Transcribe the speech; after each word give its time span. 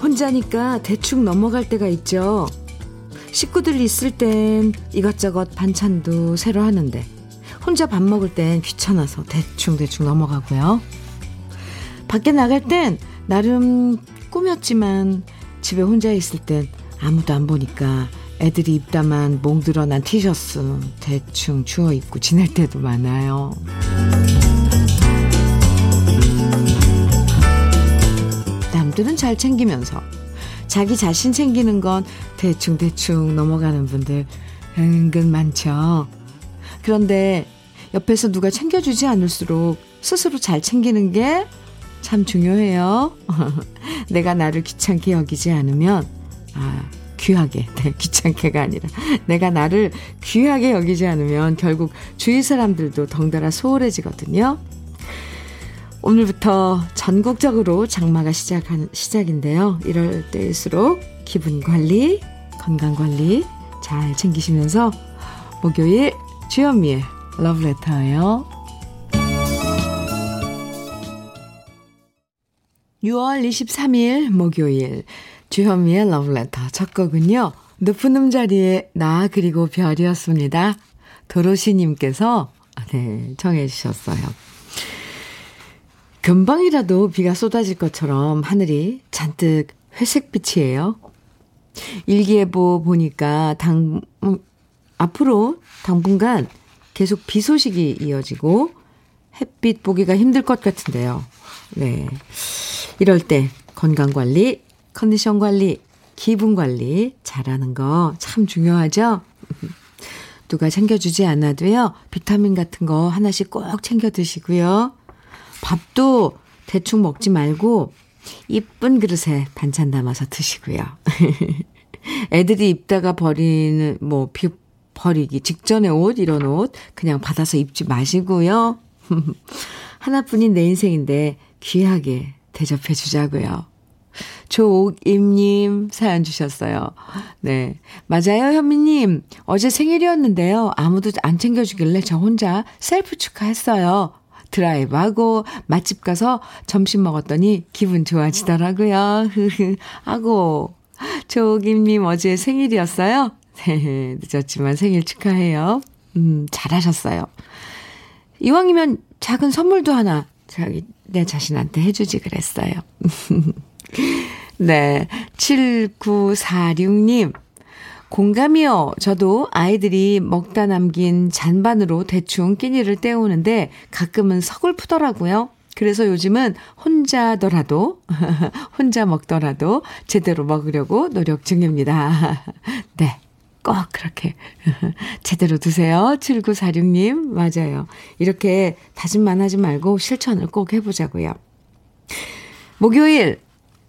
혼자니까 0.00 0.82
대충 0.82 1.24
넘어갈 1.24 1.68
때가 1.68 1.88
있죠. 1.88 2.46
식구들 3.32 3.80
있을 3.80 4.12
땐 4.12 4.72
이것저것 4.92 5.50
반찬도 5.54 6.36
새로 6.36 6.62
하는데 6.62 7.17
혼자 7.68 7.84
밥 7.84 8.02
먹을 8.02 8.34
땐 8.34 8.62
귀찮아서 8.62 9.22
대충대충 9.24 10.06
넘어가고요. 10.06 10.80
밖에 12.08 12.32
나갈 12.32 12.64
땐 12.64 12.96
나름 13.26 13.98
꾸몄지만 14.30 15.22
집에 15.60 15.82
혼자 15.82 16.10
있을 16.10 16.38
땐 16.38 16.66
아무도 16.98 17.34
안 17.34 17.46
보니까 17.46 18.08
애들이 18.40 18.76
입다만 18.76 19.40
몽들어 19.42 19.84
난 19.84 20.00
티셔츠 20.00 20.80
대충 21.00 21.66
주워 21.66 21.92
입고 21.92 22.20
지낼 22.20 22.54
때도 22.54 22.78
많아요. 22.78 23.54
남들은 28.72 29.14
잘 29.16 29.36
챙기면서 29.36 30.00
자기 30.68 30.96
자신 30.96 31.32
챙기는 31.32 31.82
건 31.82 32.06
대충대충 32.38 33.36
넘어가는 33.36 33.84
분들 33.84 34.24
은근 34.78 35.30
많죠. 35.30 36.08
그런데 36.82 37.46
옆에서 37.94 38.30
누가 38.32 38.50
챙겨주지 38.50 39.06
않을수록 39.06 39.78
스스로 40.00 40.38
잘 40.38 40.60
챙기는 40.60 41.12
게 41.12 41.46
참 42.00 42.24
중요해요. 42.24 43.12
내가 44.10 44.34
나를 44.34 44.62
귀찮게 44.62 45.12
여기지 45.12 45.50
않으면, 45.50 46.06
아, 46.54 46.88
귀하게, 47.16 47.66
네, 47.76 47.92
귀찮게가 47.98 48.62
아니라, 48.62 48.88
내가 49.26 49.50
나를 49.50 49.92
귀하게 50.22 50.72
여기지 50.72 51.06
않으면 51.06 51.56
결국 51.56 51.92
주위 52.16 52.42
사람들도 52.42 53.06
덩달아 53.06 53.50
소홀해지거든요. 53.50 54.58
오늘부터 56.00 56.80
전국적으로 56.94 57.86
장마가 57.86 58.32
시작한, 58.32 58.88
시작인데요. 58.92 59.80
이럴 59.84 60.30
때일수록 60.30 61.00
기분 61.24 61.60
관리, 61.60 62.20
건강 62.60 62.94
관리 62.94 63.44
잘 63.82 64.16
챙기시면서 64.16 64.92
목요일 65.62 66.14
주현미의 66.50 67.17
러브레터예요. 67.38 68.46
6월 73.02 73.48
23일 73.48 74.30
목요일 74.30 75.04
주현미의 75.50 76.10
러브레터 76.10 76.60
첫 76.72 76.92
곡은요. 76.92 77.52
높은 77.78 78.16
음자리에 78.16 78.90
나 78.92 79.28
그리고 79.28 79.66
별이었습니다. 79.66 80.76
도로시님께서 81.28 82.52
네, 82.92 83.34
청해 83.36 83.66
주셨어요. 83.68 84.18
금방이라도 86.22 87.10
비가 87.10 87.34
쏟아질 87.34 87.76
것처럼 87.76 88.42
하늘이 88.42 89.00
잔뜩 89.10 89.68
회색빛이에요. 90.00 90.96
일기예보 92.06 92.82
보니까 92.84 93.54
당, 93.54 94.00
음, 94.24 94.38
앞으로 94.98 95.62
당분간 95.84 96.48
계속 96.98 97.24
비 97.28 97.40
소식이 97.40 97.98
이어지고 98.00 98.72
햇빛 99.40 99.84
보기가 99.84 100.16
힘들 100.16 100.42
것 100.42 100.60
같은데요. 100.60 101.24
네. 101.76 102.08
이럴 102.98 103.20
때 103.20 103.50
건강 103.76 104.12
관리, 104.12 104.62
컨디션 104.94 105.38
관리, 105.38 105.80
기분 106.16 106.56
관리 106.56 107.14
잘하는 107.22 107.74
거 107.74 108.16
참 108.18 108.46
중요하죠? 108.48 109.20
누가 110.48 110.68
챙겨주지 110.68 111.24
않아도요, 111.24 111.94
비타민 112.10 112.56
같은 112.56 112.84
거 112.84 113.06
하나씩 113.06 113.48
꼭 113.48 113.80
챙겨 113.84 114.10
드시고요. 114.10 114.92
밥도 115.60 116.36
대충 116.66 117.02
먹지 117.02 117.30
말고, 117.30 117.92
이쁜 118.48 118.98
그릇에 118.98 119.46
반찬 119.54 119.92
담아서 119.92 120.26
드시고요. 120.28 120.78
애들이 122.32 122.70
입다가 122.70 123.12
버리는, 123.12 123.98
뭐, 124.00 124.30
비, 124.32 124.48
버리기 124.98 125.40
직전에 125.40 125.88
옷, 125.88 126.18
이런 126.18 126.44
옷, 126.44 126.72
그냥 126.94 127.20
받아서 127.20 127.56
입지 127.56 127.84
마시고요. 127.84 128.78
하나뿐인 130.00 130.54
내 130.54 130.64
인생인데, 130.64 131.36
귀하게 131.60 132.34
대접해 132.52 132.94
주자고요. 132.94 133.66
조옥임님 134.48 135.90
사연 135.92 136.24
주셨어요. 136.24 136.90
네. 137.40 137.78
맞아요, 138.06 138.56
현미님. 138.56 139.22
어제 139.44 139.70
생일이었는데요. 139.70 140.72
아무도 140.76 141.12
안 141.22 141.38
챙겨주길래 141.38 142.00
저 142.00 142.16
혼자 142.16 142.64
셀프 142.80 143.16
축하했어요. 143.16 144.12
드라이브하고 144.50 145.44
맛집 145.66 146.00
가서 146.00 146.40
점심 146.66 147.04
먹었더니 147.04 147.66
기분 147.72 148.04
좋아지더라고요. 148.04 149.28
아고. 150.04 150.74
조옥임님 151.28 152.04
어제 152.04 152.34
생일이었어요? 152.34 153.30
네. 153.66 154.16
늦었지만 154.20 154.76
생일 154.76 155.02
축하해요. 155.04 155.80
음, 156.16 156.46
잘하셨어요. 156.50 157.26
이왕이면 158.40 158.98
작은 159.20 159.50
선물도 159.50 159.92
하나 159.92 160.26
자기 160.46 160.84
내 161.04 161.24
자신한테 161.24 161.82
해주지 161.82 162.20
그랬어요. 162.20 162.72
네. 164.58 165.08
7946님. 165.36 167.32
공감이요. 168.08 168.92
저도 169.00 169.48
아이들이 169.50 170.20
먹다 170.20 170.66
남긴 170.66 171.30
잔반으로 171.30 172.04
대충 172.04 172.56
끼니를 172.56 172.96
때우는데 172.96 173.70
가끔은 173.90 174.40
서글프더라고요. 174.40 175.50
그래서 175.76 176.06
요즘은 176.08 176.56
혼자더라도, 176.84 178.00
혼자 178.78 179.06
먹더라도 179.06 179.82
제대로 180.08 180.44
먹으려고 180.44 181.08
노력 181.08 181.44
중입니다. 181.44 182.44
네. 182.96 183.20
꼭 183.68 183.88
그렇게 183.92 184.34
제대로 185.22 185.58
드세요. 185.58 186.16
7946님. 186.20 187.28
맞아요. 187.28 187.86
이렇게 188.18 188.76
다짐만 188.94 189.40
하지 189.42 189.58
말고 189.58 189.98
실천을 189.98 190.46
꼭 190.46 190.72
해보자고요. 190.72 191.34
목요일 192.78 193.40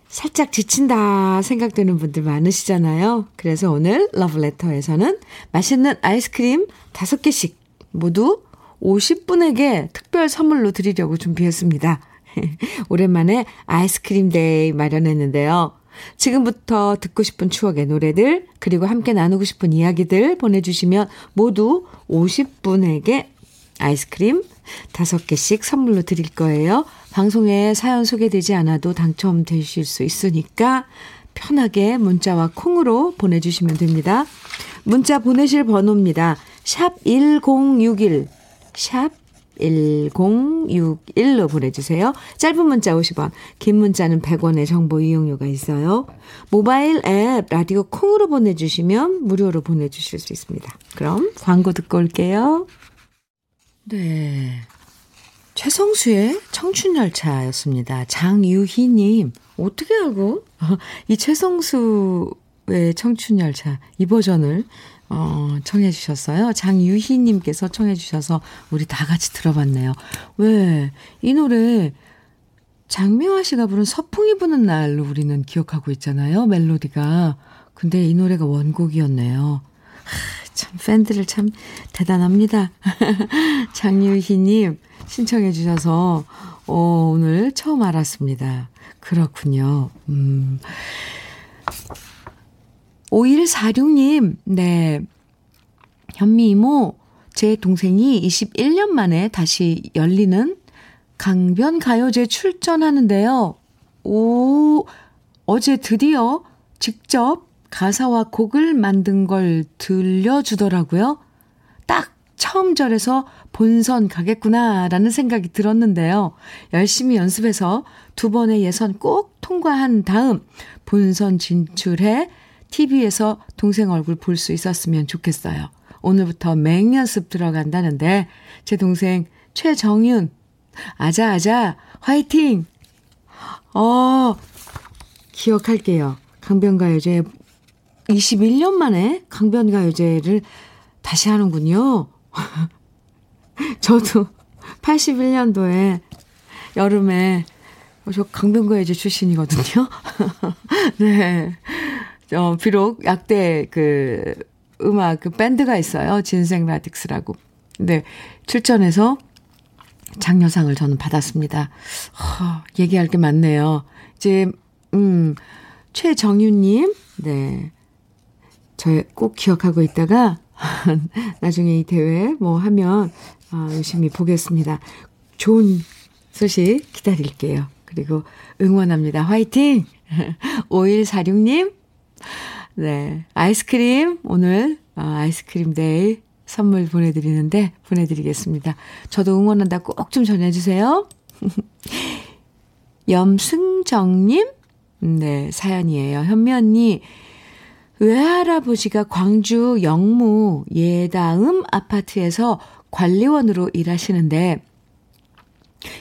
살짝 0.10 0.52
지친다 0.52 1.42
생각되는 1.42 1.98
분들 1.98 2.24
많으시잖아요. 2.24 3.28
그래서 3.36 3.72
오늘 3.72 4.10
러브레터에서는 4.12 5.20
맛있는 5.52 5.96
아이스크림 6.02 6.68
5개씩 6.94 7.54
모두 7.92 8.42
50분에게 8.82 9.94
특별 9.94 10.28
선물로 10.28 10.72
드리려고 10.72 11.16
준비했습니다. 11.16 12.02
오랜만에 12.90 13.46
아이스크림 13.66 14.30
데이 14.30 14.74
마련했는데요. 14.74 15.79
지금부터 16.18 16.98
듣고 17.00 17.24
싶은 17.24 17.50
추억의 17.50 17.88
노래들, 17.88 18.48
그리고 18.60 18.86
함께 18.86 19.14
나누고 19.14 19.44
싶은 19.44 19.74
이야기들 19.74 20.38
보내주시면 20.38 21.08
모두 21.34 21.86
50분에게 22.10 23.28
아이스크림 23.80 24.44
5개씩 24.94 25.64
선물로 25.64 26.02
드릴 26.04 26.30
거예요. 26.30 26.86
방송에 27.12 27.74
사연 27.74 28.06
소개되지 28.06 28.54
않아도 28.56 28.94
당첨되실 28.94 29.86
수 29.86 30.04
있으니까 30.04 30.86
편하게 31.34 31.98
문자와 31.98 32.52
콩으로 32.54 33.16
보내주시면 33.18 33.78
됩니다. 33.78 34.26
문자 34.84 35.20
보내실 35.20 35.64
번호입니다. 35.64 36.38
샵 36.64 36.96
1061, 37.04 38.28
샵 38.76 39.12
1061로 39.60 41.50
보내주세요. 41.50 42.14
짧은 42.38 42.66
문자 42.66 42.94
50원, 42.94 43.32
긴 43.60 43.78
문자는 43.78 44.22
100원의 44.22 44.68
정보 44.68 45.00
이용료가 45.00 45.46
있어요. 45.46 46.08
모바일 46.50 47.02
앱 47.06 47.48
라디오 47.50 47.84
콩으로 47.84 48.28
보내주시면 48.28 49.28
무료로 49.28 49.62
보내주실 49.62 50.20
수 50.20 50.34
있습니다. 50.34 50.78
그럼 50.96 51.32
광고 51.36 51.72
듣고 51.72 51.98
올게요. 51.98 52.68
네. 53.86 54.62
최성수의 55.56 56.40
청춘열차였습니다. 56.52 58.06
장유희님, 58.06 59.34
어떻게 59.58 59.94
알고? 59.94 60.46
이 61.10 61.18
최성수의 61.18 62.94
청춘열차, 62.96 63.82
이 63.98 64.06
버전을 64.06 64.64
어, 65.10 65.58
청해 65.64 65.92
주셨어요. 65.92 66.54
장유희 66.54 67.18
님께서 67.18 67.68
청해 67.68 67.96
주셔서 67.96 68.42
우리 68.70 68.86
다 68.86 69.06
같이 69.06 69.34
들어봤네요. 69.34 69.94
왜? 70.38 70.92
이 71.22 71.34
노래 71.34 71.94
장미화 72.88 73.44
씨가 73.44 73.68
부른 73.68 73.86
서풍이 73.86 74.38
부는 74.38 74.64
날로 74.64 75.04
우리는 75.04 75.44
기억하고 75.44 75.92
있잖아요. 75.92 76.46
멜로디가. 76.46 77.38
근데 77.74 78.04
이 78.04 78.14
노래가 78.14 78.46
원곡이었네요. 78.46 79.62
하, 80.04 80.54
참, 80.54 80.78
팬들을 80.86 81.26
참 81.26 81.50
대단합니다. 81.94 82.72
장유희 83.74 84.38
님 84.38 84.80
신청해 85.08 85.52
주셔서, 85.52 86.26
어, 86.68 87.12
오늘 87.14 87.52
처음 87.54 87.84
알았습니다. 87.84 88.70
그렇군요. 89.00 89.90
음. 90.10 90.60
5146님, 93.12 94.38
네. 94.46 95.02
현미 96.16 96.50
이모, 96.50 96.96
제 97.34 97.56
동생이 97.56 98.22
21년 98.28 98.90
만에 98.90 99.30
다시 99.30 99.82
열리는 99.96 100.58
강변 101.18 101.80
가요제 101.80 102.28
출전하는데요. 102.28 103.56
오, 104.04 104.86
어제 105.46 105.78
드디어 105.78 106.44
직접 106.80 107.48
가사와 107.70 108.26
곡을 108.26 108.74
만든 108.74 109.28
걸 109.28 109.64
들려주더라고요. 109.78 111.20
딱 111.86 112.14
처음 112.36 112.74
절에서 112.74 113.28
본선 113.52 114.08
가겠구나라는 114.08 115.12
생각이 115.12 115.50
들었는데요. 115.50 116.34
열심히 116.74 117.18
연습해서 117.18 117.84
두 118.16 118.32
번의 118.32 118.64
예선 118.64 118.98
꼭 118.98 119.36
통과한 119.42 120.04
다음 120.04 120.42
본선 120.86 121.38
진출해 121.38 122.30
TV에서 122.72 123.42
동생 123.58 123.92
얼굴 123.92 124.16
볼 124.16 124.38
수 124.38 124.54
있었으면 124.54 125.08
좋겠어요. 125.08 125.70
오늘부터 126.02 126.56
맹연습 126.56 127.30
들어간다는데 127.30 128.28
제 128.66 128.78
동생 128.78 129.26
최정윤 129.54 130.32
아자아자 130.98 131.76
화이팅! 132.00 132.66
어 133.74 134.36
기억할게요. 135.32 136.18
강변가요제 136.42 137.24
21년 138.08 138.72
만에 138.74 139.24
강변가요제를 139.30 140.42
다시 141.02 141.30
하는군요. 141.30 142.08
저도 143.82 144.28
81년도에 144.82 146.00
여름에 146.78 147.46
저 148.14 148.24
강변가요제 148.24 148.94
출신이거든요. 148.94 149.88
네. 150.98 151.56
어, 152.36 152.56
비록 152.58 153.04
약대 153.06 153.68
그 153.72 154.34
음악 154.82 155.20
그 155.22 155.30
밴드가 155.30 155.78
있어요. 155.78 156.22
진생 156.22 156.66
라딕스라고. 156.66 157.36
근데 157.78 158.04
출전해서 158.46 159.18
장려상을 160.20 160.74
저는 160.76 160.98
받았습니다. 160.98 161.70
허, 162.20 162.64
얘기할 162.80 163.08
게 163.08 163.18
많네요. 163.18 163.84
이제 164.16 164.48
음 164.94 165.36
최정윤님, 165.94 166.94
네. 167.24 167.72
저 168.78 169.04
꼭 169.14 169.36
기억하고 169.36 169.82
있다가, 169.82 170.38
나중에 171.42 171.80
이 171.80 171.84
대회 171.84 172.34
뭐 172.40 172.58
하면, 172.58 173.12
아, 173.52 173.68
열심히 173.72 174.10
보겠습니다. 174.10 174.80
좋은 175.38 175.80
소식 176.32 176.82
기다릴게요. 176.94 177.68
그리고 177.86 178.24
응원합니다. 178.62 179.22
화이팅! 179.24 179.86
5146님, 180.70 181.74
네. 182.76 183.26
아이스크림, 183.34 184.20
오늘, 184.24 184.78
아, 184.96 185.18
아이스크림 185.20 185.74
데이 185.74 186.22
선물 186.46 186.86
보내드리는데, 186.86 187.74
보내드리겠습니다. 187.88 188.76
저도 189.10 189.38
응원한다 189.40 189.80
꼭좀 189.80 190.24
전해주세요. 190.24 191.08
염승정님, 193.08 194.48
네, 195.00 195.50
사연이에요. 195.52 196.20
현미 196.20 196.54
언니, 196.54 197.02
외할아버지가 198.00 199.06
광주 199.06 199.80
영무 199.82 200.64
예다음 200.74 201.64
아파트에서 201.72 202.60
관리원으로 202.92 203.70
일하시는데, 203.74 204.62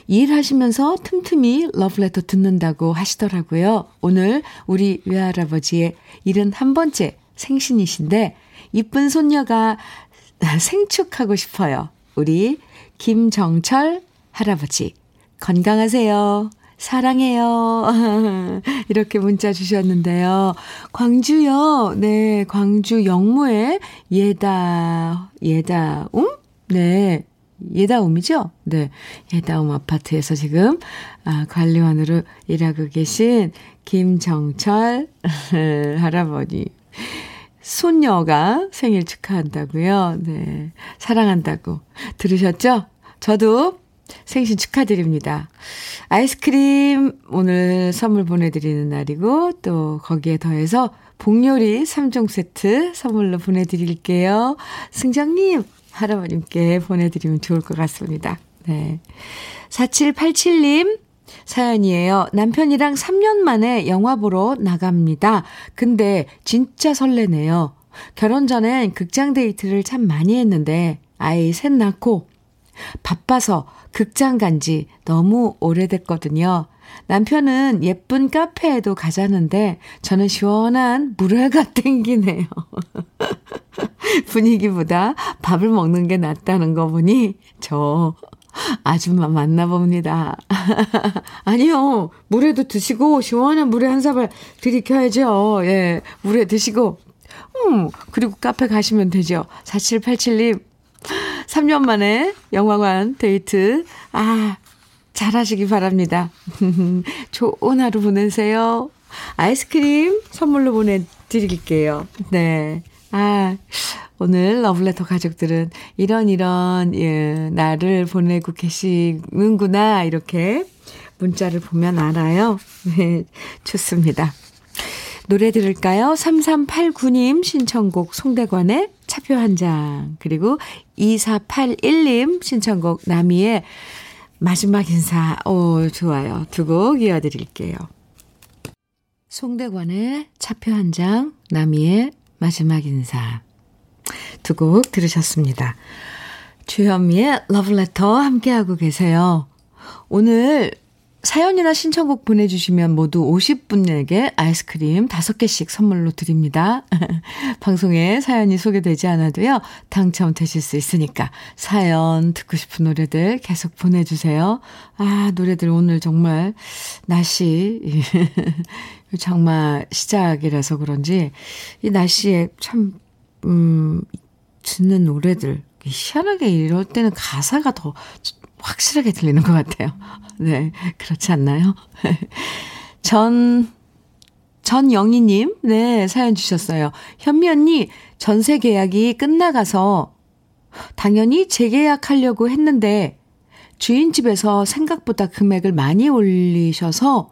일하시면서 0.07 0.97
틈틈이 1.03 1.71
러브레터 1.75 2.23
듣는다고 2.23 2.93
하시더라고요. 2.93 3.87
오늘 4.01 4.43
우리 4.67 5.01
외할아버지의 5.05 5.95
71번째 6.27 7.15
생신이신데, 7.37 8.37
이쁜 8.73 9.09
손녀가 9.09 9.79
생축하고 10.59 11.37
싶어요. 11.37 11.89
우리 12.15 12.59
김정철 12.99 14.03
할아버지, 14.33 14.95
건강하세요. 15.41 16.51
사랑해요. 16.79 18.63
이렇게 18.89 19.19
문자 19.19 19.53
주셨는데요. 19.53 20.55
광주요. 20.93 21.95
네, 21.97 22.45
광주 22.47 23.05
영무의 23.05 23.81
예다, 24.13 25.33
예다움? 25.43 26.37
네. 26.69 27.25
예다움이죠? 27.75 28.51
네. 28.65 28.91
예다움 29.33 29.71
아파트에서 29.71 30.35
지금, 30.35 30.79
아, 31.25 31.47
관리원으로 31.49 32.23
일하고 32.47 32.89
계신 32.89 33.53
김정철 33.85 35.09
할아버지. 35.99 36.67
손녀가 37.61 38.69
생일 38.73 39.05
축하한다고요. 39.05 40.19
네. 40.21 40.73
사랑한다고. 40.99 41.81
들으셨죠? 42.17 42.87
저도 43.21 43.79
생신 44.25 44.57
축하드립니다. 44.57 45.49
아이스크림 46.09 47.13
오늘 47.29 47.93
선물 47.93 48.25
보내드리는 48.25 48.89
날이고 48.89 49.53
또 49.63 50.01
거기에 50.03 50.39
더해서 50.39 50.91
복요리 51.19 51.83
3종 51.83 52.31
세트 52.31 52.95
선물로 52.95 53.39
보내드릴게요. 53.39 54.57
승정님 54.91 55.65
할아버님께 56.01 56.81
보내드리면 56.81 57.41
좋을 57.41 57.61
것 57.61 57.77
같습니다. 57.77 58.39
네. 58.67 59.01
4787님 59.71 60.99
사연이에요. 61.45 62.29
남편이랑 62.33 62.95
3년 62.95 63.39
만에 63.39 63.87
영화 63.87 64.17
보러 64.17 64.57
나갑니다. 64.59 65.45
근데 65.75 66.27
진짜 66.45 66.95
설레네요. 66.95 67.75
결혼 68.15 68.47
전엔 68.47 68.93
극장 68.93 69.33
데이트를 69.35 69.83
참 69.83 70.07
많이 70.07 70.37
했는데 70.37 71.01
아이 71.19 71.53
셋 71.53 71.73
낳고 71.73 72.29
바빠서 73.03 73.67
극장 73.93 74.39
간 74.39 74.61
지 74.61 74.87
너무 75.05 75.57
오래됐거든요. 75.61 76.67
남편은 77.07 77.85
예쁜 77.85 78.31
카페에도 78.31 78.95
가자는데 78.95 79.79
저는 80.03 80.29
시원한 80.29 81.15
물회가 81.17 81.65
땡기네요. 81.75 82.47
분위기보다 84.27 85.15
밥을 85.43 85.69
먹는 85.69 86.09
게 86.09 86.17
낫다는 86.17 86.75
거 86.75 86.89
보니 86.89 87.35
저 87.61 88.15
아줌마 88.85 89.29
만나봅니다. 89.29 90.37
아니요. 91.45 92.11
물에도 92.29 92.65
드시고 92.65 93.21
시원한 93.21 93.71
물에 93.71 93.87
한 93.87 94.01
사발 94.01 94.31
들이켜야죠. 94.61 95.61
예. 95.65 96.01
물에 96.23 96.47
드시고 96.47 96.99
음, 97.67 97.89
그리고 98.11 98.35
카페 98.41 98.67
가시면 98.67 99.11
되죠. 99.11 99.47
4787님 99.65 100.61
3년 101.47 101.85
만에 101.85 102.35
영화관 102.53 103.17
데이트. 103.17 103.85
아, 104.13 104.57
잘하시기 105.19 105.67
바랍니다. 105.67 106.31
좋은 107.33 107.81
하루 107.81 108.01
보내세요. 108.01 108.89
아이스크림 109.35 110.21
선물로 110.31 110.73
보내드릴게요. 110.73 112.07
네. 112.31 112.85
아, 113.11 113.57
오늘 114.21 114.63
러블레터 114.63 115.05
가족들은 115.05 115.71
이런 115.97 116.29
이런, 116.29 116.95
예, 116.95 117.51
날을 117.51 118.07
보내고 118.07 118.53
계시는구나. 118.53 120.05
이렇게 120.05 120.65
문자를 121.19 121.59
보면 121.59 121.99
알아요. 121.99 122.61
네, 122.97 123.25
좋습니다. 123.65 124.33
노래 125.27 125.51
들을까요? 125.51 126.15
3389님 126.15 127.43
신청곡 127.43 128.15
송대관의 128.15 128.91
차표 129.09 129.35
한 129.35 129.57
장. 129.57 130.17
그리고 130.21 130.59
2481님 130.97 132.41
신청곡 132.41 133.01
나미의 133.05 133.65
마지막 134.39 134.89
인사. 134.91 135.37
오, 135.45 135.89
좋아요. 135.89 136.47
두 136.51 136.65
곡 136.65 137.03
이어드릴게요. 137.03 137.77
송대관의 139.29 140.29
차표 140.39 140.73
한 140.73 140.93
장, 140.93 141.35
나미의 141.51 142.13
마지막 142.39 142.85
인사. 142.87 143.43
두 144.43 144.55
곡 144.55 144.91
들으셨습니다. 144.93 145.77
주현미의 146.67 147.43
러브레터 147.49 148.17
함께하고 148.17 148.77
계세요. 148.77 149.49
오늘 150.09 150.73
사연이나 151.29 151.75
신청곡 151.75 152.25
보내주시면 152.25 152.95
모두 152.95 153.21
50분에게 153.21 154.33
아이스크림 154.37 155.09
5개씩 155.09 155.69
선물로 155.69 156.11
드립니다. 156.13 156.87
방송에 157.61 158.23
사연이 158.23 158.57
소개되지 158.57 159.09
않아도요, 159.09 159.61
당첨되실 159.91 160.63
수 160.63 160.79
있으니까 160.79 161.31
사연 161.55 162.33
듣고 162.33 162.57
싶은 162.57 162.87
노래들 162.87 163.41
계속 163.43 163.77
보내주세요. 163.77 164.61
아, 164.97 165.31
노래들 165.35 165.69
오늘 165.69 166.01
정말 166.01 166.55
날씨, 167.05 167.83
장마 169.19 169.83
시작이라서 169.93 170.79
그런지 170.79 171.33
이 171.83 171.91
날씨에 171.91 172.49
참, 172.59 172.99
음, 173.45 174.01
듣는 174.63 175.05
노래들. 175.05 175.63
희한하게 175.85 176.49
이럴 176.49 176.87
때는 176.87 177.11
가사가 177.15 177.73
더 177.73 177.93
확실하게 178.61 179.13
들리는 179.13 179.43
것 179.43 179.53
같아요. 179.53 179.91
네, 180.39 180.73
그렇지 180.99 181.33
않나요? 181.33 181.75
전, 183.03 183.71
전영희님, 184.63 185.57
네, 185.63 186.07
사연 186.09 186.35
주셨어요. 186.35 186.93
현미 187.19 187.49
언니, 187.49 187.89
전세 188.19 188.59
계약이 188.59 189.15
끝나가서 189.15 190.15
당연히 190.95 191.49
재계약하려고 191.49 192.51
했는데 192.51 193.19
주인 193.79 194.13
집에서 194.13 194.65
생각보다 194.65 195.27
금액을 195.27 195.73
많이 195.73 196.09
올리셔서 196.09 197.31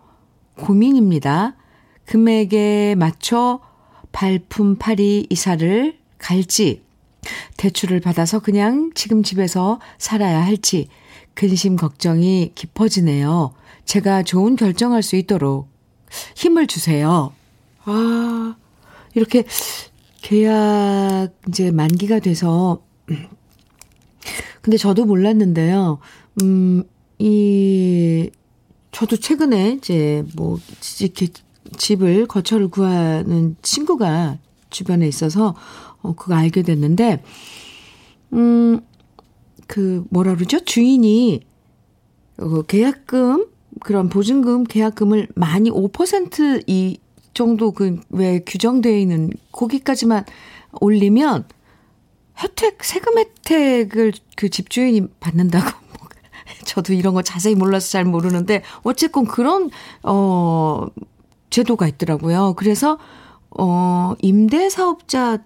고민입니다. 0.56 1.56
금액에 2.06 2.95
맞춰 2.97 3.61
발품 4.12 4.76
팔이 4.76 5.26
이사를 5.28 5.99
갈지, 6.18 6.83
대출을 7.56 8.00
받아서 8.00 8.38
그냥 8.38 8.90
지금 8.95 9.23
집에서 9.23 9.80
살아야 9.99 10.42
할지, 10.45 10.88
근심 11.37 11.76
걱정이 11.76 12.52
깊어지네요. 12.55 13.52
제가 13.85 14.25
좋은 14.25 14.57
결정할 14.57 15.02
수 15.02 15.16
있도록 15.16 15.69
힘을 16.35 16.66
주세요. 16.66 17.33
아, 17.85 18.57
이렇게 19.14 19.45
계약 20.23 21.28
이제 21.49 21.71
만기가 21.71 22.19
돼서, 22.21 22.83
근데 24.62 24.78
저도 24.78 25.05
몰랐는데요. 25.05 25.99
음, 26.43 26.85
이, 27.19 28.31
저도 28.90 29.19
최근에 29.19 29.75
이제 29.75 30.25
뭐, 30.35 30.59
이렇게 31.00 31.28
집을, 31.76 32.26
거처를 32.26 32.69
구하는 32.69 33.57
친구가 33.61 34.38
주변에 34.71 35.07
있어서, 35.07 35.55
어, 36.00 36.14
그거 36.14 36.35
알게 36.35 36.62
됐는데, 36.62 37.23
음, 38.33 38.81
그, 39.66 40.04
뭐라 40.11 40.35
그러죠? 40.35 40.61
주인이, 40.61 41.40
어, 42.38 42.62
계약금, 42.62 43.46
그런 43.80 44.08
보증금, 44.08 44.64
계약금을 44.64 45.28
많이 45.35 45.70
5%이 45.70 46.99
정도 47.35 47.73
그, 47.73 48.00
왜 48.08 48.40
규정되어 48.40 48.96
있는 48.96 49.30
거기까지만 49.52 50.25
올리면 50.80 51.44
혜택, 52.38 52.85
세금 52.85 53.18
혜택을 53.18 54.12
그 54.37 54.49
집주인이 54.49 55.08
받는다고 55.20 55.70
저도 56.64 56.92
이런 56.92 57.14
거 57.14 57.23
자세히 57.23 57.54
몰라서 57.54 57.90
잘 57.90 58.04
모르는데 58.04 58.62
어쨌건 58.82 59.26
그런 59.26 59.70
어 60.02 60.87
제도가 61.50 61.87
있더라고요. 61.88 62.54
그래서 62.56 62.99
어 63.50 64.14
임대 64.20 64.68
사업자 64.68 65.38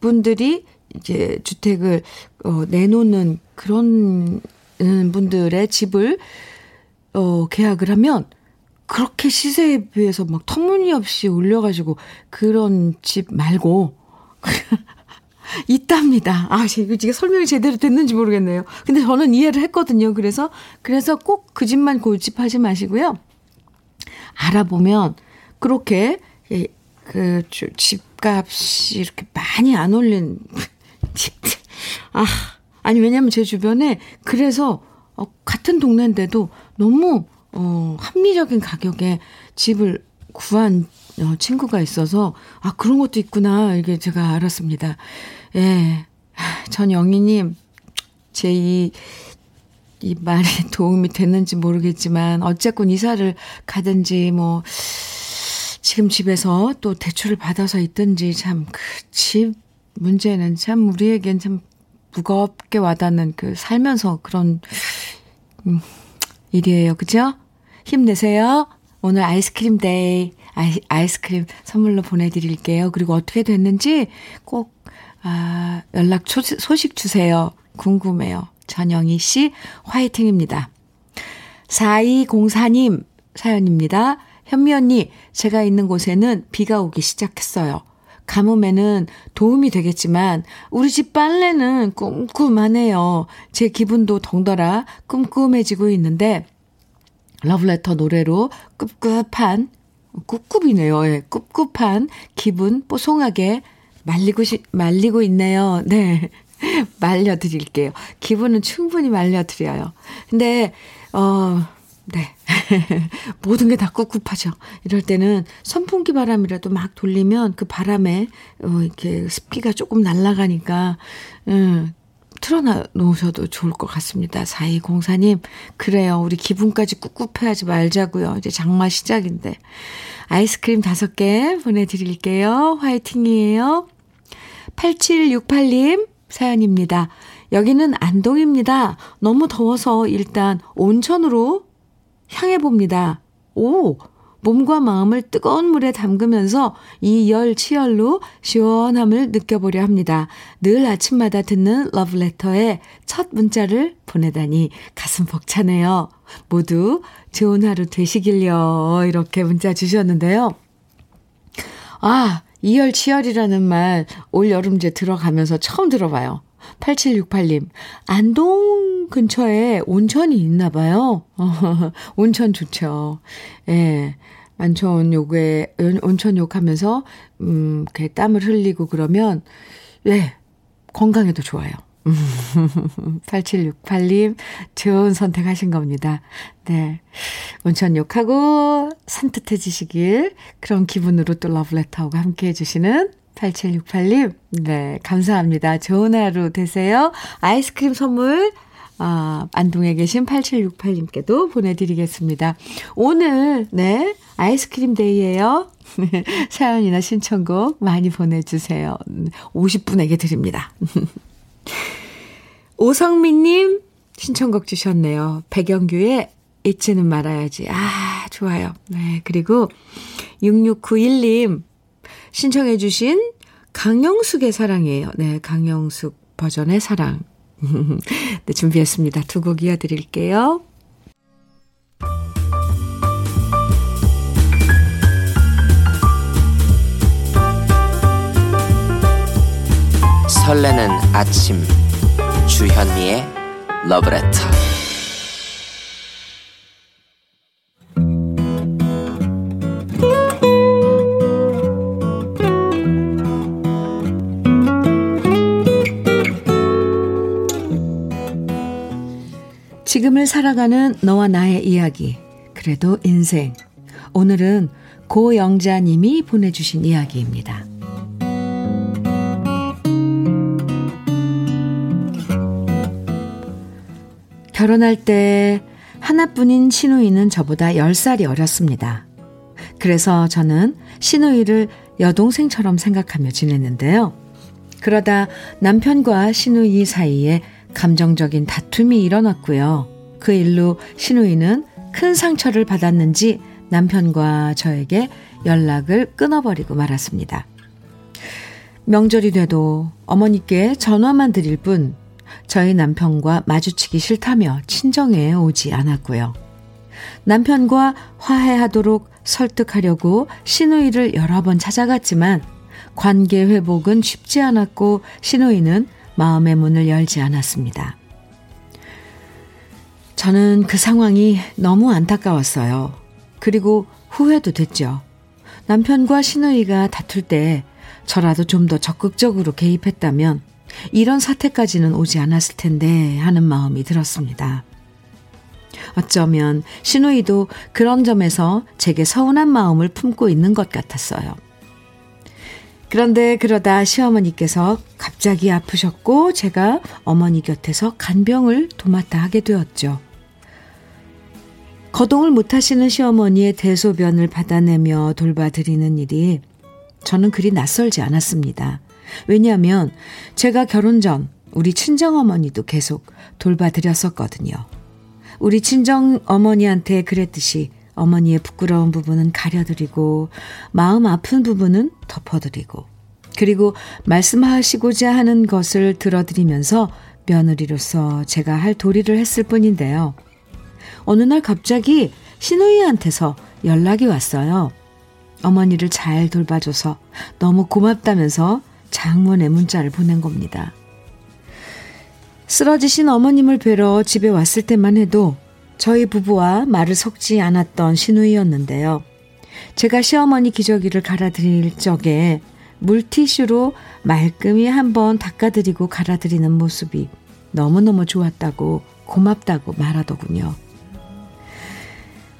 분들이 0.00 0.64
이제 0.94 1.38
주택을 1.44 2.02
어 2.44 2.64
내놓는 2.68 3.38
그런 3.60 4.40
분들의 4.78 5.68
집을 5.68 6.16
어 7.12 7.46
계약을 7.48 7.90
하면 7.90 8.24
그렇게 8.86 9.28
시세에 9.28 9.90
비해서 9.90 10.24
막 10.24 10.46
터무니없이 10.46 11.28
올려가지고 11.28 11.98
그런 12.30 12.94
집 13.02 13.26
말고 13.34 13.94
있답니다. 15.68 16.46
아, 16.48 16.64
이게 16.64 17.12
설명이 17.12 17.44
제대로 17.46 17.76
됐는지 17.76 18.14
모르겠네요. 18.14 18.64
근데 18.86 19.02
저는 19.02 19.34
이해를 19.34 19.60
했거든요. 19.64 20.14
그래서, 20.14 20.48
그래서 20.80 21.16
꼭 21.16 21.52
그 21.52 21.66
집만 21.66 22.00
고집하지 22.00 22.58
마시고요. 22.58 23.18
알아보면, 24.36 25.16
그렇게, 25.58 26.18
예, 26.50 26.66
그, 27.04 27.42
집값이 27.76 29.00
이렇게 29.00 29.26
많이 29.34 29.76
안 29.76 29.92
올린 29.92 30.38
집들. 31.14 31.50
아, 32.12 32.24
아니, 32.82 33.00
왜냐면 33.00 33.30
제 33.30 33.44
주변에, 33.44 33.98
그래서, 34.24 34.82
어, 35.16 35.24
같은 35.44 35.78
동네인데도 35.78 36.48
너무, 36.76 37.24
어, 37.52 37.96
합리적인 37.98 38.60
가격에 38.60 39.18
집을 39.54 40.04
구한 40.32 40.86
어, 41.20 41.34
친구가 41.38 41.80
있어서, 41.80 42.34
아, 42.60 42.72
그런 42.76 42.98
것도 42.98 43.20
있구나. 43.20 43.74
이게 43.74 43.98
제가 43.98 44.30
알았습니다. 44.30 44.96
예. 45.56 46.06
전 46.70 46.90
영희님, 46.90 47.56
제 48.32 48.50
이, 48.52 48.90
이 50.00 50.14
말에 50.18 50.42
도움이 50.72 51.10
됐는지 51.10 51.56
모르겠지만, 51.56 52.42
어쨌건 52.42 52.88
이사를 52.90 53.34
가든지, 53.66 54.30
뭐, 54.30 54.62
지금 55.82 56.08
집에서 56.08 56.72
또 56.80 56.94
대출을 56.94 57.36
받아서 57.36 57.78
있든지, 57.78 58.32
참, 58.34 58.64
그 58.70 58.80
집 59.10 59.52
문제는 59.94 60.56
참 60.56 60.88
우리에겐 60.88 61.38
참 61.38 61.60
무겁게 62.14 62.78
와닿는 62.78 63.34
그 63.36 63.54
살면서 63.54 64.20
그런, 64.22 64.60
음, 65.66 65.80
일이에요. 66.52 66.94
그죠? 66.94 67.34
힘내세요. 67.84 68.68
오늘 69.02 69.22
아이스크림 69.22 69.78
데이, 69.78 70.32
아이, 70.54 70.80
아이스크림 70.88 71.46
선물로 71.64 72.02
보내드릴게요. 72.02 72.90
그리고 72.90 73.14
어떻게 73.14 73.42
됐는지 73.42 74.08
꼭 74.44 74.74
아, 75.22 75.82
연락 75.94 76.24
초, 76.26 76.40
소식 76.42 76.96
주세요. 76.96 77.52
궁금해요. 77.76 78.48
전영희 78.66 79.18
씨, 79.18 79.52
화이팅입니다. 79.84 80.70
4204님 81.68 83.04
사연입니다. 83.34 84.18
현미 84.46 84.72
언니, 84.72 85.10
제가 85.32 85.62
있는 85.62 85.86
곳에는 85.86 86.46
비가 86.50 86.80
오기 86.80 87.00
시작했어요. 87.00 87.82
가뭄에는 88.30 89.08
도움이 89.34 89.70
되겠지만 89.70 90.44
우리 90.70 90.88
집 90.88 91.12
빨래는 91.12 91.92
꼼꼼하네요. 91.92 93.26
제 93.50 93.68
기분도 93.68 94.20
덩달아 94.20 94.86
끔끔해지고 95.08 95.90
있는데 95.90 96.46
러브레터 97.42 97.94
노래로 97.94 98.50
꿉꿉한 98.78 99.70
꿉꿉이네요. 100.28 101.06
예, 101.06 101.22
꿉꿉한 101.28 102.08
기분 102.36 102.86
뽀송하게 102.86 103.62
말리고 104.04 104.44
시, 104.44 104.62
말리고 104.70 105.22
있네요. 105.22 105.82
네. 105.86 106.30
말려드릴게요. 107.00 107.92
기분은 108.20 108.62
충분히 108.62 109.08
말려드려요. 109.08 109.92
근데, 110.28 110.72
어, 111.12 111.66
네. 112.06 112.34
모든 113.42 113.68
게 113.68 113.76
다 113.76 113.90
꿉꿉하죠. 113.90 114.50
이럴 114.84 115.02
때는 115.02 115.44
선풍기 115.62 116.12
바람이라도 116.12 116.70
막 116.70 116.94
돌리면 116.94 117.54
그 117.56 117.64
바람에, 117.64 118.28
어, 118.64 118.68
이렇게 118.82 119.28
습기가 119.28 119.72
조금 119.72 120.00
날아가니까, 120.02 120.98
음, 121.48 121.94
틀어놔 122.40 122.84
놓으셔도 122.94 123.46
좋을 123.48 123.72
것 123.72 123.86
같습니다. 123.86 124.44
4204님, 124.44 125.40
그래요. 125.76 126.20
우리 126.24 126.36
기분까지 126.36 127.00
꿉꿉해하지 127.00 127.66
말자고요. 127.66 128.36
이제 128.38 128.50
장마 128.50 128.88
시작인데. 128.88 129.58
아이스크림 130.28 130.80
5개 130.80 131.62
보내드릴게요. 131.62 132.78
화이팅이에요. 132.80 133.88
8768님 134.76 136.08
사연입니다. 136.28 137.08
여기는 137.52 137.94
안동입니다. 137.98 138.96
너무 139.18 139.48
더워서 139.48 140.06
일단 140.06 140.60
온천으로 140.74 141.64
향해 142.32 142.58
봅니다. 142.58 143.20
오! 143.54 143.96
몸과 144.42 144.80
마음을 144.80 145.20
뜨거운 145.20 145.66
물에 145.66 145.92
담그면서 145.92 146.74
이 147.02 147.30
열 147.30 147.54
치열로 147.54 148.22
시원함을 148.40 149.32
느껴보려 149.32 149.82
합니다. 149.82 150.28
늘 150.62 150.86
아침마다 150.86 151.42
듣는 151.42 151.90
러브레터에 151.92 152.80
첫 153.04 153.28
문자를 153.32 153.96
보내다니 154.06 154.70
가슴 154.94 155.26
벅차네요. 155.26 156.08
모두 156.48 157.02
좋은 157.32 157.64
하루 157.64 157.84
되시길요. 157.84 159.02
이렇게 159.06 159.44
문자 159.44 159.74
주셨는데요. 159.74 160.52
아, 162.00 162.42
이열치열이라는 162.62 163.62
말 163.62 164.06
올 164.32 164.50
여름제 164.50 164.90
들어가면서 164.90 165.58
처음 165.58 165.90
들어봐요. 165.90 166.40
8768님, 166.80 167.68
안동 168.06 169.08
근처에 169.10 169.82
온천이 169.86 170.36
있나 170.36 170.70
봐요. 170.70 171.24
온천 172.16 172.52
좋죠. 172.52 173.20
예. 173.68 174.16
만천욕에, 174.60 175.74
온천 176.02 176.36
욕 176.36 176.54
하면서, 176.54 177.02
음, 177.40 177.86
그 177.94 178.12
땀을 178.12 178.44
흘리고 178.44 178.86
그러면, 178.86 179.40
예, 180.06 180.34
건강에도 180.92 181.42
좋아요. 181.42 181.70
8768님, 183.26 184.36
좋은 184.74 185.14
선택하신 185.14 185.70
겁니다. 185.70 186.20
네. 186.66 187.00
온천 187.64 187.96
욕하고 187.96 188.90
산뜻해지시길, 189.06 190.34
그런 190.60 190.86
기분으로 190.86 191.34
또 191.34 191.48
러브레터하고 191.48 192.18
함께 192.18 192.48
해주시는 192.48 193.12
8768님, 193.40 194.34
네, 194.50 194.98
감사합니다. 195.02 195.78
좋은 195.78 196.14
하루 196.14 196.50
되세요. 196.50 197.12
아이스크림 197.40 197.94
선물, 197.94 198.52
아, 198.98 199.48
안동에 199.54 199.94
계신 199.94 200.26
8768님께도 200.26 201.50
보내드리겠습니다. 201.50 202.56
오늘, 202.94 203.66
네, 203.70 204.14
아이스크림 204.36 204.94
데이예요 204.94 205.70
사연이나 206.50 207.00
신청곡 207.00 207.78
많이 207.80 208.10
보내주세요. 208.10 208.98
50분에게 209.54 210.18
드립니다. 210.18 210.72
오성민님 212.76 213.80
신청곡 214.16 214.66
주셨네요. 214.66 215.44
백영규의 215.50 216.30
잊지는 216.64 217.06
말아야지. 217.06 217.68
아, 217.70 218.26
좋아요. 218.30 218.74
네, 218.88 219.22
그리고 219.24 219.68
6691님 220.42 221.62
신청해 222.32 222.76
주신 222.76 223.32
강영숙의 223.72 224.52
사랑이에요. 224.52 225.10
네, 225.16 225.38
강영숙 225.40 226.16
버전의 226.36 226.80
사랑. 226.80 227.20
네, 228.46 228.52
준비했습니다. 228.54 229.22
두 229.28 229.40
곡 229.42 229.62
이어드릴게요. 229.62 230.62
설레는 240.28 240.90
아침 241.12 241.62
주현미의 242.46 243.24
러브레터 243.88 244.69
지금을 260.20 260.26
살아가는 260.26 260.94
너와 261.00 261.28
나의 261.28 261.66
이야기 261.66 262.18
그래도 262.52 262.98
인생 263.04 263.54
오늘은 264.12 264.68
고영자님이 265.08 266.22
보내주신 266.22 266.84
이야기입니다. 266.84 267.64
결혼할 274.52 274.96
때 274.96 275.62
하나뿐인 276.00 276.70
시누이는 276.70 277.30
저보다 277.30 277.68
10살이 277.72 278.28
어렸습니다. 278.28 279.06
그래서 279.78 280.28
저는 280.28 280.76
시누이를 280.98 281.68
여동생처럼 281.98 282.76
생각하며 282.76 283.30
지냈는데요. 283.30 284.12
그러다 284.80 285.28
남편과 285.60 286.32
시누이 286.32 286.84
사이에 286.84 287.42
감정적인 287.72 288.46
다툼이 288.46 289.02
일어났고요. 289.02 289.99
그 290.20 290.32
일로 290.32 290.78
시누이는 290.96 291.64
큰 291.92 292.14
상처를 292.14 292.64
받았는지 292.64 293.40
남편과 293.70 294.54
저에게 294.54 295.08
연락을 295.44 296.12
끊어버리고 296.16 296.74
말았습니다. 296.74 297.46
명절이 298.84 299.32
돼도 299.32 299.90
어머니께 300.06 300.74
전화만 300.74 301.32
드릴 301.32 301.56
뿐 301.56 301.94
저희 302.46 302.74
남편과 302.74 303.44
마주치기 303.46 303.98
싫다며 303.98 304.60
친정에 304.66 305.32
오지 305.32 305.72
않았고요. 305.72 306.34
남편과 307.24 307.94
화해하도록 308.18 309.08
설득하려고 309.24 310.28
시누이를 310.44 311.14
여러 311.14 311.42
번 311.42 311.58
찾아갔지만 311.58 312.42
관계 312.96 313.44
회복은 313.44 314.02
쉽지 314.02 314.40
않았고 314.42 315.02
시누이는 315.20 315.86
마음의 316.16 316.56
문을 316.56 316.88
열지 316.88 317.20
않았습니다. 317.20 317.99
저는 320.20 320.64
그 320.66 320.76
상황이 320.76 321.38
너무 321.56 321.90
안타까웠어요. 321.90 322.92
그리고 323.38 323.86
후회도 324.10 324.50
됐죠. 324.50 325.00
남편과 325.64 326.20
시누이가 326.20 326.88
다툴 326.88 327.22
때 327.22 327.64
저라도 328.04 328.44
좀 328.44 328.66
더 328.66 328.76
적극적으로 328.76 329.52
개입했다면 329.52 330.42
이런 330.92 331.20
사태까지는 331.20 331.94
오지 331.94 332.18
않았을 332.18 332.56
텐데 332.58 333.16
하는 333.16 333.44
마음이 333.44 333.82
들었습니다. 333.82 334.62
어쩌면 335.96 336.64
신우이도 336.82 337.48
그런 337.72 338.04
점에서 338.04 338.66
제게 338.76 339.06
서운한 339.06 339.48
마음을 339.48 339.88
품고 339.88 340.28
있는 340.28 340.52
것 340.52 340.68
같았어요. 340.68 341.34
그런데 342.90 343.38
그러다 343.38 343.86
시어머니께서 343.86 344.82
갑자기 344.98 345.50
아프셨고 345.50 346.34
제가 346.34 346.80
어머니 347.04 347.40
곁에서 347.40 347.94
간병을 347.96 348.68
도맡아 348.76 349.16
하게 349.16 349.40
되었죠. 349.40 350.09
거동을 351.92 352.30
못하시는 352.30 352.88
시어머니의 352.88 353.54
대소변을 353.54 354.28
받아내며 354.28 355.14
돌봐드리는 355.16 355.98
일이 355.98 356.40
저는 357.04 357.30
그리 357.30 357.50
낯설지 357.50 358.00
않았습니다. 358.00 358.80
왜냐하면 359.26 359.90
제가 360.34 360.66
결혼 360.66 361.00
전 361.00 361.28
우리 361.52 361.74
친정어머니도 361.74 362.62
계속 362.64 363.06
돌봐드렸었거든요. 363.38 364.52
우리 365.40 365.60
친정어머니한테 365.60 367.02
그랬듯이 367.02 367.70
어머니의 367.94 368.38
부끄러운 368.38 368.92
부분은 368.92 369.32
가려드리고 369.32 370.28
마음 370.70 371.06
아픈 371.06 371.42
부분은 371.42 371.90
덮어드리고 372.06 372.86
그리고 373.36 373.74
말씀하시고자 374.04 375.14
하는 375.14 375.46
것을 375.46 375.94
들어드리면서 375.94 376.90
며느리로서 377.26 378.24
제가 378.24 378.54
할 378.54 378.74
도리를 378.74 379.16
했을 379.16 379.42
뿐인데요. 379.42 380.14
어느 381.04 381.22
날 381.22 381.40
갑자기 381.40 382.12
신우이한테서 382.38 383.36
연락이 383.64 384.06
왔어요. 384.06 384.72
어머니를 385.42 385.88
잘 385.88 386.28
돌봐줘서 386.28 386.98
너무 387.38 387.66
고맙다면서 387.66 388.60
장문의 388.90 389.48
문자를 389.48 389.90
보낸 389.90 390.20
겁니다. 390.20 390.72
쓰러지신 392.46 393.08
어머님을 393.08 393.58
뵈러 393.58 394.02
집에 394.02 394.28
왔을 394.28 394.62
때만 394.62 394.96
해도 394.96 395.36
저희 395.78 396.04
부부와 396.04 396.66
말을 396.66 396.94
섞지 396.94 397.40
않았던 397.40 397.94
신우이였는데요. 397.94 399.02
제가 399.76 400.02
시어머니 400.02 400.50
기저귀를 400.50 401.00
갈아드릴 401.02 401.76
적에 401.76 402.40
물티슈로 402.80 403.74
말끔히 404.02 404.66
한번 404.66 405.18
닦아드리고 405.18 405.86
갈아드리는 405.86 406.50
모습이 406.50 407.08
너무너무 407.52 408.04
좋았다고 408.04 408.82
고맙다고 409.06 409.74
말하더군요. 409.78 410.54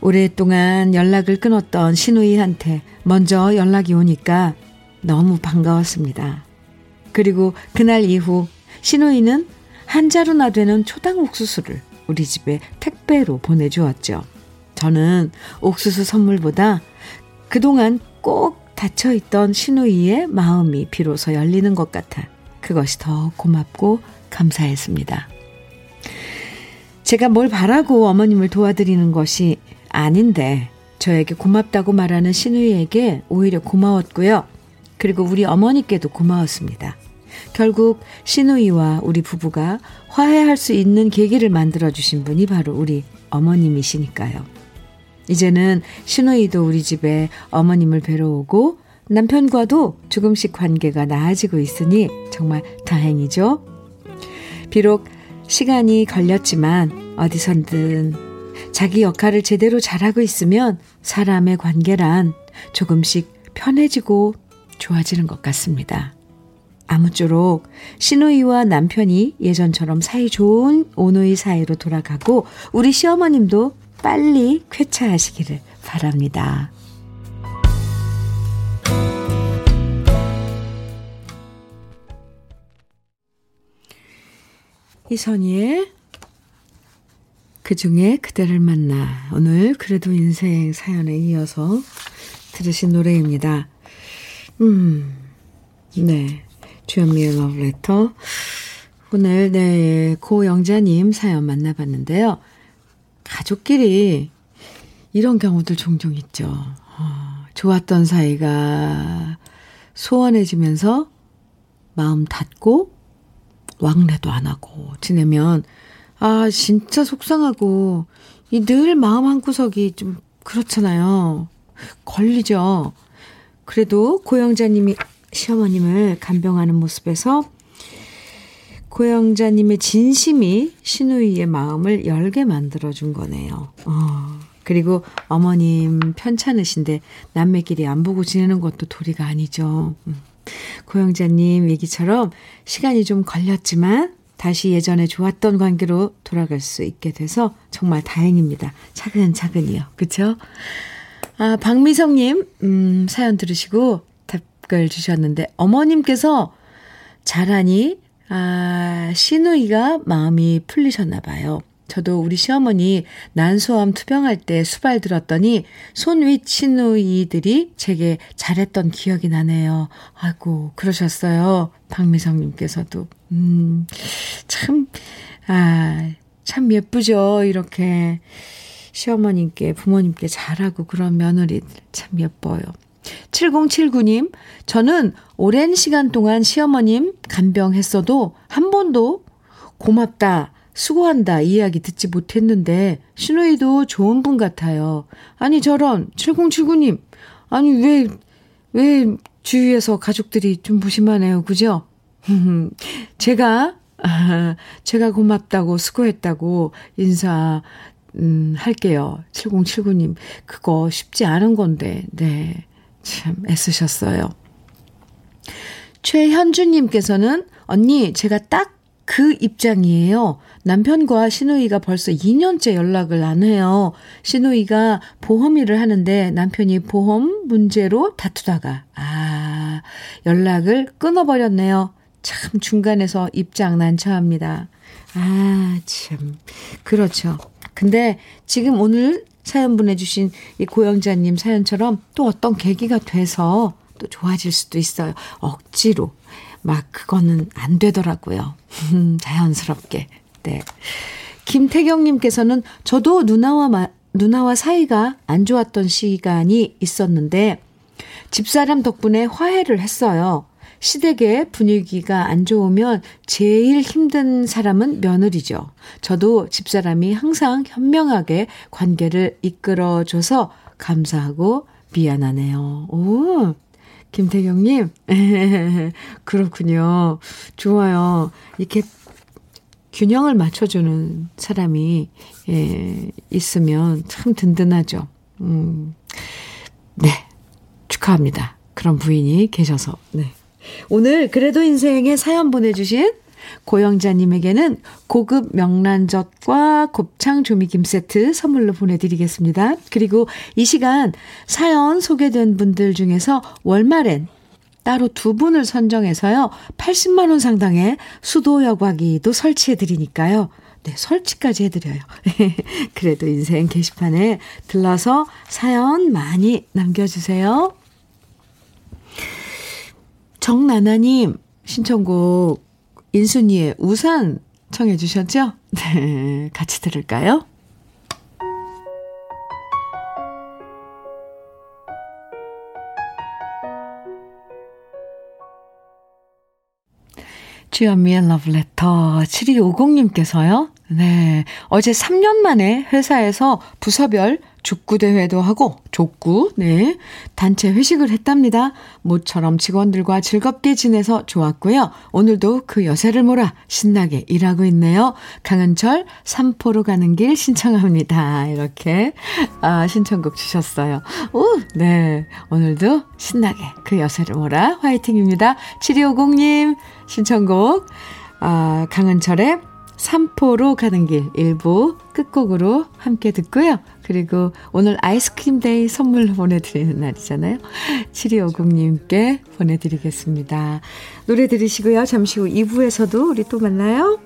오랫동안 0.01 0.95
연락을 0.95 1.37
끊었던 1.37 1.95
신우이한테 1.95 2.83
먼저 3.03 3.55
연락이 3.55 3.93
오니까 3.95 4.55
너무 5.03 5.39
반가웠습니다. 5.39 6.45
그리고 7.13 7.55
그날 7.75 8.05
이후 8.05 8.47
신우이는 8.83 9.47
한 9.87 10.09
자루나 10.09 10.51
되는 10.51 10.85
초당 10.85 11.19
옥수수를 11.19 11.83
우리 12.07 12.25
집에 12.25 12.61
택배로 12.81 13.39
보내주었죠. 13.39 14.23
저는 14.75 15.31
옥수수 15.61 16.05
선물보다 16.05 16.81
그동안 17.49 17.99
꼭 18.21 18.75
닫혀있던 18.77 19.53
신우이의 19.53 20.29
마음이 20.29 20.87
비로소 20.91 21.35
열리는 21.35 21.75
것 21.75 21.93
같아 21.93 22.29
그것이 22.61 22.99
더 22.99 23.33
고맙고 23.37 24.01
감사했습니다. 24.31 25.29
제가 27.03 27.29
뭘 27.29 27.49
바라고 27.49 28.07
어머님을 28.07 28.49
도와드리는 28.49 29.13
것이 29.13 29.59
아닌데 29.91 30.69
저에게 30.99 31.35
고맙다고 31.35 31.93
말하는 31.93 32.33
신우이에게 32.33 33.23
오히려 33.29 33.61
고마웠고요. 33.61 34.45
그리고 34.99 35.25
우리 35.25 35.45
어머니께도 35.45 36.11
고마웠습니다. 36.11 36.97
결국 37.53 38.01
신우이와 38.25 39.01
우리 39.03 39.23
부부가 39.23 39.79
화해할 40.09 40.57
수 40.57 40.73
있는 40.73 41.11
계기를 41.11 41.49
만들어 41.49 41.91
주신 41.91 42.25
분이 42.25 42.47
바로 42.47 42.75
우리 42.75 43.05
어머님이시니까요. 43.31 44.45
이제는 45.29 45.83
신우이도 46.05 46.67
우리 46.67 46.83
집에 46.83 47.29
어머님을 47.51 48.01
뵈러 48.01 48.29
오고 48.29 48.79
남편과도 49.09 49.99
조금씩 50.09 50.53
관계가 50.53 51.07
나아지고 51.07 51.59
있으니 51.59 52.09
정말 52.31 52.63
다행이죠. 52.85 53.65
비록 54.71 55.05
시간이 55.49 56.05
걸렸지만 56.05 57.15
어디선든 57.17 58.30
자기 58.73 59.03
역할을 59.03 59.43
제대로 59.43 59.81
잘하고 59.81 60.21
있으면 60.21 60.79
사람의 61.03 61.57
관계란 61.57 62.35
조금씩 62.73 63.55
편해지고 63.55 64.35
좋아지는 64.79 65.27
것 65.27 65.43
같습니다. 65.43 66.15
아무쪼록 66.87 67.69
신우이와 67.99 68.65
남편이 68.65 69.37
예전처럼 69.41 70.01
사이 70.01 70.29
좋은 70.29 70.87
오누이 70.97 71.37
사이로 71.37 71.77
돌아가고 71.77 72.47
우리 72.73 72.91
시어머님도 72.91 73.77
빨리 74.03 74.65
쾌차하시기를 74.71 75.61
바랍니다. 75.85 76.73
이선희의 85.11 85.93
그 87.63 87.75
중에 87.75 88.17
그대를 88.17 88.59
만나. 88.61 89.09
오늘 89.33 89.75
그래도 89.75 90.13
인생 90.13 90.73
사연에 90.73 91.17
이어서 91.17 91.81
들으신 92.53 92.91
노래입니다. 92.91 93.69
음, 94.61 95.17
네. 95.97 96.45
주현미의 96.87 97.37
러브레터. 97.37 98.13
오늘, 99.13 99.53
네, 99.53 100.17
고영자님 100.21 101.13
사연 101.13 101.45
만나봤는데요. 101.45 102.39
가족끼리 103.25 104.31
이런 105.13 105.39
경우들 105.39 105.77
종종 105.77 106.15
있죠. 106.15 106.47
어, 106.47 107.47
좋았던 107.55 108.05
사이가 108.05 109.39
소원해지면서 109.95 111.11
마음 111.95 112.25
닫고 112.25 112.93
왕래도 113.79 114.31
안 114.31 114.47
하고 114.47 114.93
지내면 115.01 115.65
아, 116.21 116.49
진짜 116.51 117.03
속상하고 117.05 118.07
이 118.51 118.61
늘 118.65 118.95
마음 118.95 119.27
한구석이 119.27 119.93
좀 119.97 120.19
그렇잖아요. 120.45 121.49
걸리죠. 122.05 122.93
그래도 123.65 124.21
고영자님이 124.23 124.97
시어머님을 125.33 126.19
간병하는 126.21 126.75
모습에서 126.75 127.45
고영자님의 128.89 129.79
진심이 129.79 130.73
신우이의 130.83 131.47
마음을 131.47 132.07
열게 132.07 132.45
만들어준 132.45 133.13
거네요. 133.13 133.73
어, 133.87 134.41
그리고 134.65 135.05
어머님 135.29 136.13
편찮으신데 136.17 137.01
남매끼리 137.33 137.87
안 137.87 138.03
보고 138.03 138.25
지내는 138.25 138.61
것도 138.61 138.87
도리가 138.87 139.25
아니죠. 139.25 139.95
음. 140.09 140.17
고영자님 140.87 141.71
얘기처럼 141.71 142.31
시간이 142.65 143.05
좀 143.05 143.23
걸렸지만 143.25 144.15
다시 144.41 144.71
예전에 144.71 145.07
좋았던 145.07 145.59
관계로 145.59 146.15
돌아갈 146.25 146.61
수 146.61 146.83
있게 146.83 147.13
돼서 147.13 147.55
정말 147.71 148.01
다행입니다. 148.01 148.73
차근차근이요. 148.95 149.83
그쵸? 149.97 150.37
아, 151.37 151.59
박미성님, 151.61 152.47
음, 152.63 153.07
사연 153.07 153.37
들으시고 153.37 154.01
답글 154.25 154.89
주셨는데, 154.89 155.49
어머님께서 155.59 156.55
잘하니, 157.23 157.99
아, 158.31 159.13
시누이가 159.15 160.01
마음이 160.07 160.63
풀리셨나 160.67 161.21
봐요. 161.21 161.61
저도 161.91 162.21
우리 162.21 162.37
시어머니 162.37 163.05
난소암 163.33 163.93
투병할 163.95 164.37
때 164.39 164.63
수발 164.63 165.01
들었더니 165.01 165.65
손윗 165.93 166.47
시누이들이 166.47 167.73
제게 167.77 168.19
잘했던 168.37 168.93
기억이 168.93 169.29
나네요. 169.29 169.89
아이고, 170.15 170.71
그러셨어요. 170.77 171.73
박미성님께서도. 171.89 173.09
음, 173.33 173.87
참, 174.47 174.87
아, 175.49 176.13
참 176.45 176.73
예쁘죠. 176.73 177.43
이렇게 177.45 178.21
시어머님께, 178.93 179.73
부모님께 179.73 180.29
잘하고 180.29 180.85
그런 180.85 181.17
며느리 181.17 181.61
참 181.91 182.21
예뻐요. 182.21 182.61
7079님, 183.33 184.31
저는 184.67 185.13
오랜 185.37 185.75
시간 185.75 186.13
동안 186.13 186.45
시어머님 186.45 187.15
간병했어도 187.29 188.37
한 188.47 188.71
번도 188.71 189.25
고맙다, 189.79 190.53
수고한다 190.81 191.43
이야기 191.43 191.81
듣지 191.81 192.09
못했는데 192.09 193.03
신우이도 193.15 193.85
좋은 193.85 194.23
분 194.23 194.39
같아요. 194.39 195.05
아니 195.37 195.61
저런 195.61 196.09
7079님 196.17 196.99
아니 197.51 197.71
왜왜 198.75 199.17
주위에서 199.43 199.99
가족들이 199.99 200.57
좀 200.63 200.81
무심하네요. 200.81 201.43
그죠? 201.43 201.87
제가 203.19 203.77
아, 204.03 204.57
제가 204.83 205.13
고맙다고 205.13 205.77
수고했다고 205.77 206.73
인사 206.97 207.61
음, 208.15 208.55
할게요. 208.57 209.23
7079님 209.33 210.15
그거 210.47 210.89
쉽지 210.89 211.27
않은 211.27 211.57
건데. 211.57 212.07
네. 212.11 212.65
참 213.03 213.37
애쓰셨어요. 213.51 214.31
최현주님께서는 216.03 217.47
언니 217.67 218.15
제가 218.15 218.39
딱 218.39 218.80
그 219.11 219.35
입장이에요. 219.41 220.39
남편과 220.63 221.31
신우이가 221.31 221.81
벌써 221.81 222.13
2년째 222.13 222.75
연락을 222.75 223.25
안 223.25 223.43
해요. 223.43 223.91
신우이가 224.23 225.01
보험 225.21 225.59
일을 225.59 225.81
하는데 225.81 226.31
남편이 226.31 226.79
보험 226.85 227.49
문제로 227.49 228.15
다투다가, 228.15 228.85
아, 228.95 229.83
연락을 230.27 230.91
끊어버렸네요. 230.99 231.93
참 232.23 232.61
중간에서 232.61 233.29
입장 233.33 233.79
난처합니다. 233.79 234.69
아, 235.15 235.81
참. 235.87 236.39
그렇죠. 236.85 237.37
근데 237.75 238.17
지금 238.47 238.81
오늘 238.81 239.25
사연 239.43 239.77
보내주신 239.77 240.31
이 240.59 240.67
고영자님 240.67 241.37
사연처럼 241.37 242.01
또 242.15 242.27
어떤 242.27 242.57
계기가 242.57 242.99
돼서 242.99 243.75
또 243.99 244.07
좋아질 244.07 244.53
수도 244.53 244.79
있어요. 244.79 245.15
억지로. 245.41 246.13
막 246.63 246.87
그거는 246.91 247.49
안 247.55 247.79
되더라고요. 247.79 248.55
자연스럽게. 249.21 250.09
네. 250.43 250.63
김태경님께서는 251.45 252.63
저도 252.85 253.23
누나와 253.25 253.69
마, 253.69 253.89
누나와 254.13 254.55
사이가 254.55 255.17
안 255.27 255.45
좋았던 255.45 255.89
시간이 255.89 256.77
있었는데 256.81 257.61
집사람 258.31 258.83
덕분에 258.83 259.25
화해를 259.25 259.81
했어요. 259.81 260.47
시댁의 260.81 261.51
분위기가 261.53 262.27
안 262.29 262.47
좋으면 262.47 263.03
제일 263.27 263.83
힘든 263.83 264.47
사람은 264.47 265.01
며느리죠. 265.03 265.71
저도 266.01 266.49
집사람이 266.49 267.13
항상 267.13 267.65
현명하게 267.67 268.47
관계를 268.71 269.37
이끌어줘서 269.43 270.51
감사하고 270.79 271.67
미안하네요. 271.93 272.87
오, 272.89 273.55
김태경님. 274.13 274.91
그렇군요. 276.25 277.19
좋아요. 277.57 278.31
이렇게 278.59 278.83
균형을 279.93 280.35
맞춰주는 280.35 281.29
사람이, 281.37 282.11
예, 282.49 283.11
있으면 283.31 284.05
참 284.09 284.35
든든하죠. 284.35 285.09
음, 285.41 285.95
네. 286.95 287.09
축하합니다. 287.89 288.57
그런 288.75 288.99
부인이 288.99 289.51
계셔서, 289.51 289.97
네. 290.13 290.33
오늘 290.89 291.29
그래도 291.31 291.63
인생에 291.63 292.17
사연 292.17 292.51
보내주신 292.51 293.13
고영자님에게는 293.65 294.79
고급 295.07 295.55
명란젓과 295.55 296.87
곱창 296.93 297.45
조미김 297.45 297.85
세트 297.85 298.33
선물로 298.33 298.73
보내드리겠습니다. 298.73 299.77
그리고 299.91 300.29
이 300.57 300.65
시간 300.65 301.13
사연 301.47 302.01
소개된 302.01 302.57
분들 302.57 302.95
중에서 302.95 303.43
월말엔 303.63 304.29
따로 304.83 305.09
두 305.09 305.35
분을 305.35 305.65
선정해서요. 305.65 306.51
80만 306.77 307.31
원 307.31 307.39
상당의 307.39 307.97
수도 308.23 308.65
여과기도 308.65 309.33
설치해 309.33 309.77
드리니까요. 309.77 310.49
네, 310.83 310.95
설치까지 310.97 311.65
해드려요. 311.65 312.01
그래도 312.95 313.27
인생 313.27 313.69
게시판에 313.69 314.39
들러서 314.67 315.27
사연 315.49 316.13
많이 316.13 316.67
남겨주세요. 316.73 317.75
정나나님 320.41 321.37
신청곡 321.67 322.65
인순이의 323.13 323.75
우산 323.79 324.41
청해 324.71 324.97
주셨죠? 324.97 325.53
네, 325.73 326.51
같이 326.53 326.81
들을까요? 326.81 327.45
주현미의 337.71 338.29
러브레터 338.29 339.21
7250님께서요. 339.21 340.71
네. 340.89 341.45
어제 341.69 341.93
3년 341.93 342.39
만에 342.39 342.87
회사에서 342.93 343.61
부서별 343.79 344.41
족구 344.63 344.99
대회도 344.99 345.41
하고, 345.41 345.77
족구, 345.91 346.53
네. 346.57 346.99
단체 347.35 347.71
회식을 347.71 348.11
했답니다. 348.11 348.73
모처럼 349.03 349.59
직원들과 349.59 350.21
즐겁게 350.21 350.75
지내서 350.75 351.27
좋았고요. 351.27 351.91
오늘도 352.13 352.63
그 352.67 352.85
여세를 352.85 353.23
몰아 353.23 353.55
신나게 353.69 354.25
일하고 354.29 354.65
있네요. 354.67 355.15
강은철, 355.43 356.05
삼포로 356.25 356.83
가는 356.83 357.17
길 357.17 357.37
신청합니다. 357.37 358.49
이렇게, 358.49 359.13
아, 359.61 359.87
신청곡 359.87 360.37
주셨어요. 360.37 361.03
오, 361.33 361.45
네. 361.75 362.27
오늘도 362.51 363.03
신나게 363.17 363.59
그 363.85 363.99
여세를 363.99 364.35
몰아 364.35 364.79
화이팅입니다. 364.81 365.57
7250님, 365.83 366.77
신청곡, 367.07 367.87
아, 368.41 368.87
강은철의 368.91 369.70
삼포로 370.01 370.77
가는 370.77 371.07
길 371.07 371.25
일부 371.35 371.99
끝곡으로 372.15 372.87
함께 372.97 373.33
듣고요. 373.33 373.81
그리고 374.03 374.53
오늘 374.73 374.97
아이스크림 375.03 375.61
데이 375.61 375.89
선물 375.89 376.29
보내드리는 376.29 376.99
날이잖아요. 376.99 377.59
7250님께 378.11 379.41
보내드리겠습니다. 379.59 380.81
노래 381.27 381.47
들으시고요. 381.47 382.07
잠시 382.07 382.41
후 382.41 382.47
2부에서도 382.47 383.29
우리 383.29 383.45
또 383.45 383.59
만나요. 383.59 384.19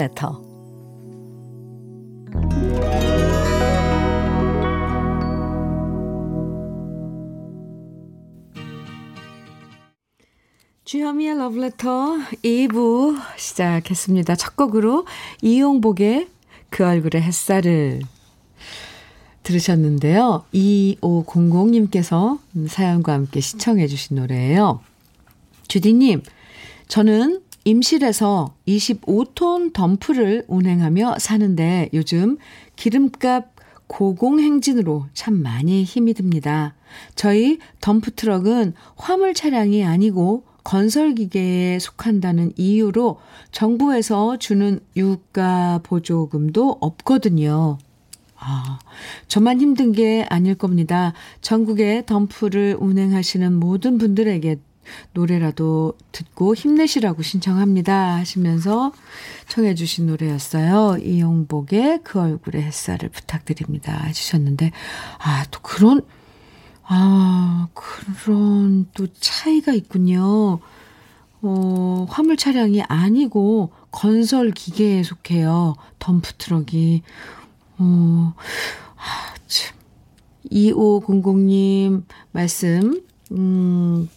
Letter. 0.00 0.32
주현미의 10.84 11.34
Letter 11.34 11.90
2부 12.42 13.20
시작했습니다. 13.36 14.36
첫 14.36 14.56
곡으로 14.56 15.04
이용복의 15.42 16.28
그 16.70 16.86
얼굴의 16.86 17.20
햇살을 17.20 18.00
들으셨는데요. 19.42 20.44
2500님께서 20.54 22.38
사연과 22.68 23.12
함께 23.12 23.40
시청해 23.40 23.86
주신 23.86 24.16
노래예요. 24.16 24.80
주디님, 25.68 26.22
저는 26.88 27.42
임실에서 27.64 28.54
25톤 28.66 29.72
덤프를 29.72 30.44
운행하며 30.48 31.16
사는데 31.18 31.90
요즘 31.92 32.38
기름값 32.76 33.54
고공행진으로 33.86 35.06
참 35.14 35.42
많이 35.42 35.82
힘이 35.82 36.14
듭니다. 36.14 36.74
저희 37.16 37.58
덤프트럭은 37.80 38.74
화물 38.96 39.34
차량이 39.34 39.84
아니고 39.84 40.44
건설기계에 40.64 41.78
속한다는 41.78 42.52
이유로 42.56 43.18
정부에서 43.50 44.36
주는 44.38 44.80
유가 44.96 45.80
보조금도 45.82 46.78
없거든요. 46.80 47.78
아, 48.36 48.78
저만 49.28 49.60
힘든 49.60 49.92
게 49.92 50.26
아닐 50.30 50.54
겁니다. 50.54 51.12
전국에 51.40 52.04
덤프를 52.06 52.76
운행하시는 52.78 53.52
모든 53.52 53.98
분들에게 53.98 54.56
노래라도 55.12 55.94
듣고 56.12 56.54
힘내시라고 56.54 57.22
신청합니다. 57.22 58.16
하시면서 58.16 58.92
청해 59.48 59.74
주신 59.74 60.06
노래였어요. 60.06 60.98
이용복의 60.98 62.00
그 62.04 62.20
얼굴에 62.20 62.62
햇살을 62.62 63.08
부탁드립니다. 63.08 64.04
해주셨는데, 64.04 64.72
아, 65.18 65.44
또 65.50 65.60
그런, 65.60 66.02
아, 66.84 67.68
그런 67.74 68.88
또 68.94 69.06
차이가 69.12 69.72
있군요. 69.72 70.60
어, 71.42 72.06
화물 72.10 72.36
차량이 72.36 72.82
아니고 72.82 73.72
건설 73.90 74.50
기계에 74.50 75.02
속해요. 75.02 75.74
덤프 75.98 76.34
트럭이. 76.34 77.02
어, 77.78 78.34
아, 78.96 79.34
참. 79.46 79.80
2500님 80.50 82.02
말씀, 82.32 83.02
음, 83.32 84.08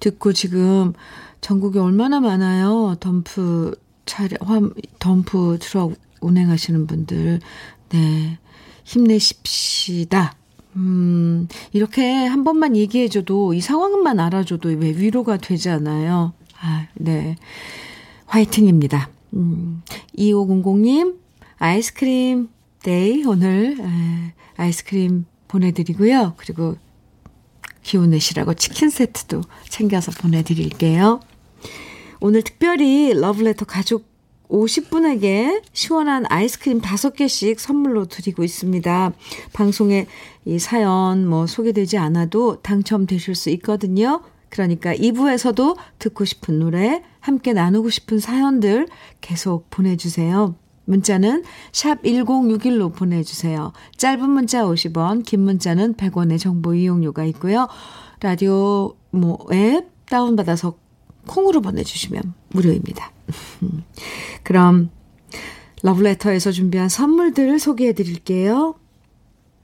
듣고 0.00 0.32
지금 0.32 0.92
전국에 1.40 1.78
얼마나 1.78 2.20
많아요. 2.20 2.96
덤프 3.00 3.74
차량, 4.06 4.38
화, 4.40 4.60
덤프 4.98 5.58
트럭 5.60 5.94
운행하시는 6.20 6.86
분들. 6.86 7.40
네. 7.90 8.38
힘내십시다. 8.84 10.34
음, 10.76 11.48
이렇게 11.72 12.26
한 12.26 12.44
번만 12.44 12.76
얘기해줘도, 12.76 13.52
이 13.52 13.60
상황만 13.60 14.18
알아줘도 14.20 14.70
왜 14.70 14.90
위로가 14.90 15.36
되잖아요. 15.36 16.32
아, 16.60 16.86
네. 16.94 17.36
화이팅입니다. 18.26 19.10
음, 19.34 19.82
2500님, 20.16 21.16
아이스크림 21.58 22.48
데이 22.82 23.24
오늘 23.24 23.76
에, 23.80 24.32
아이스크림 24.56 25.26
보내드리고요. 25.48 26.34
그리고 26.36 26.76
기운 27.88 28.10
내시라고 28.10 28.52
치킨 28.52 28.90
세트도 28.90 29.40
챙겨서 29.70 30.12
보내드릴게요. 30.12 31.20
오늘 32.20 32.42
특별히 32.42 33.14
러브레터 33.14 33.64
가족 33.64 34.04
50분에게 34.50 35.62
시원한 35.72 36.26
아이스크림 36.28 36.82
5개씩 36.82 37.58
선물로 37.58 38.04
드리고 38.04 38.44
있습니다. 38.44 39.12
방송에 39.54 40.06
이 40.44 40.58
사연 40.58 41.26
뭐 41.26 41.46
소개되지 41.46 41.96
않아도 41.96 42.60
당첨되실 42.60 43.34
수 43.34 43.48
있거든요. 43.50 44.20
그러니까 44.50 44.94
2부에서도 44.94 45.78
듣고 45.98 46.26
싶은 46.26 46.58
노래, 46.58 47.02
함께 47.20 47.54
나누고 47.54 47.88
싶은 47.88 48.18
사연들 48.18 48.86
계속 49.22 49.70
보내주세요. 49.70 50.54
문자는 50.88 51.44
샵 51.72 52.02
1061로 52.02 52.94
보내주세요. 52.94 53.72
짧은 53.98 54.28
문자 54.28 54.64
50원, 54.64 55.24
긴 55.24 55.40
문자는 55.40 55.94
100원의 55.94 56.38
정보 56.38 56.74
이용료가 56.74 57.24
있고요. 57.26 57.68
라디오 58.20 58.96
뭐 59.10 59.38
앱 59.52 59.84
다운받아서 60.06 60.74
콩으로 61.26 61.60
보내주시면 61.60 62.34
무료입니다. 62.48 63.12
그럼 64.42 64.90
러브레터에서 65.82 66.50
준비한 66.50 66.88
선물들을 66.88 67.58
소개해 67.58 67.92
드릴게요. 67.92 68.74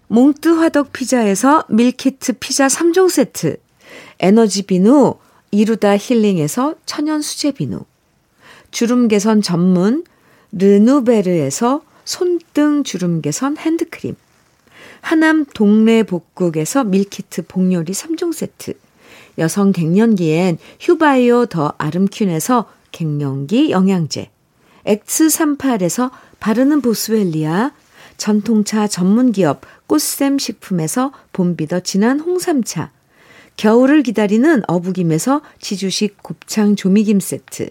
몽뜨 0.09 0.49
화덕 0.51 0.93
피자에서 0.93 1.65
밀키트 1.71 2.35
피자 2.35 2.67
3종 2.67 3.09
세트, 3.09 3.57
에너지 4.21 4.63
비누 4.63 5.15
이루다 5.51 5.97
힐링에서 5.97 6.75
천연 6.85 7.23
수제 7.23 7.53
비누, 7.53 7.81
주름 8.71 9.09
개선 9.09 9.41
전문 9.41 10.05
르누베르에서 10.57 11.83
손등 12.05 12.85
주름 12.85 13.21
개선 13.21 13.57
핸드크림, 13.57 14.15
하남 15.01 15.45
동네 15.53 16.05
복국에서 16.05 16.85
밀키트 16.85 17.47
복요리 17.47 17.93
3종 17.93 18.33
세트, 18.33 18.75
여성 19.39 19.73
갱년기엔 19.73 20.59
휴바이오 20.81 21.47
더 21.47 21.75
아름퀸에서 21.79 22.71
갱년기 22.93 23.71
영양제, 23.71 24.31
X38에서 24.87 26.11
바르는 26.39 26.83
보스웰리아, 26.83 27.73
전통차 28.17 28.87
전문기업 28.87 29.63
꽃샘 29.89 30.39
식품에서 30.39 31.13
봄비더 31.33 31.81
진한 31.81 32.21
홍삼차, 32.21 32.93
겨울을 33.57 34.05
기다리는 34.05 34.63
어부김에서 34.69 35.41
지주식 35.61 36.23
곱창 36.23 36.77
조미김 36.77 37.19
세트, 37.19 37.71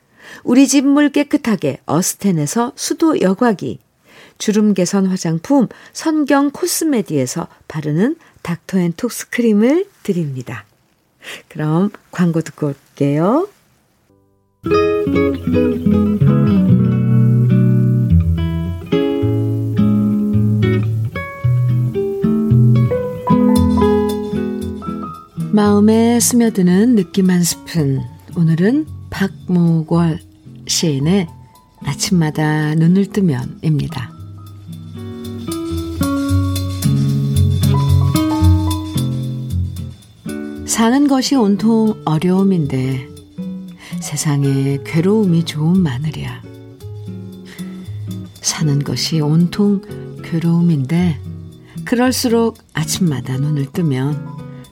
우리 0.43 0.67
집 0.67 0.85
물 0.85 1.09
깨끗하게 1.09 1.79
어스텐에서 1.85 2.73
수도 2.75 3.21
여과기, 3.21 3.79
주름 4.37 4.73
개선 4.73 5.05
화장품 5.05 5.67
선경 5.93 6.51
코스메디에서 6.51 7.47
바르는 7.67 8.15
닥터앤톡스 8.41 9.29
크림을 9.29 9.85
드립니다. 10.03 10.65
그럼 11.47 11.91
광고 12.11 12.41
듣고 12.41 12.67
올게요. 12.67 13.47
마음에 25.53 26.19
스며드는 26.19 26.95
느낌 26.95 27.29
한 27.29 27.43
스푼. 27.43 28.01
오늘은 28.35 29.00
박무걸 29.11 30.19
시인의 30.67 31.27
아침마다 31.83 32.73
눈을 32.73 33.07
뜨면입니다. 33.07 34.11
사는 40.65 41.07
것이 41.07 41.35
온통 41.35 42.01
어려움인데 42.05 43.07
세상에 43.99 44.79
괴로움이 44.83 45.45
좋은 45.45 45.79
마늘이야. 45.79 46.41
사는 48.41 48.79
것이 48.79 49.19
온통 49.19 50.21
괴로움인데 50.23 51.19
그럴수록 51.85 52.57
아침마다 52.73 53.37
눈을 53.37 53.71
뜨면 53.71 54.27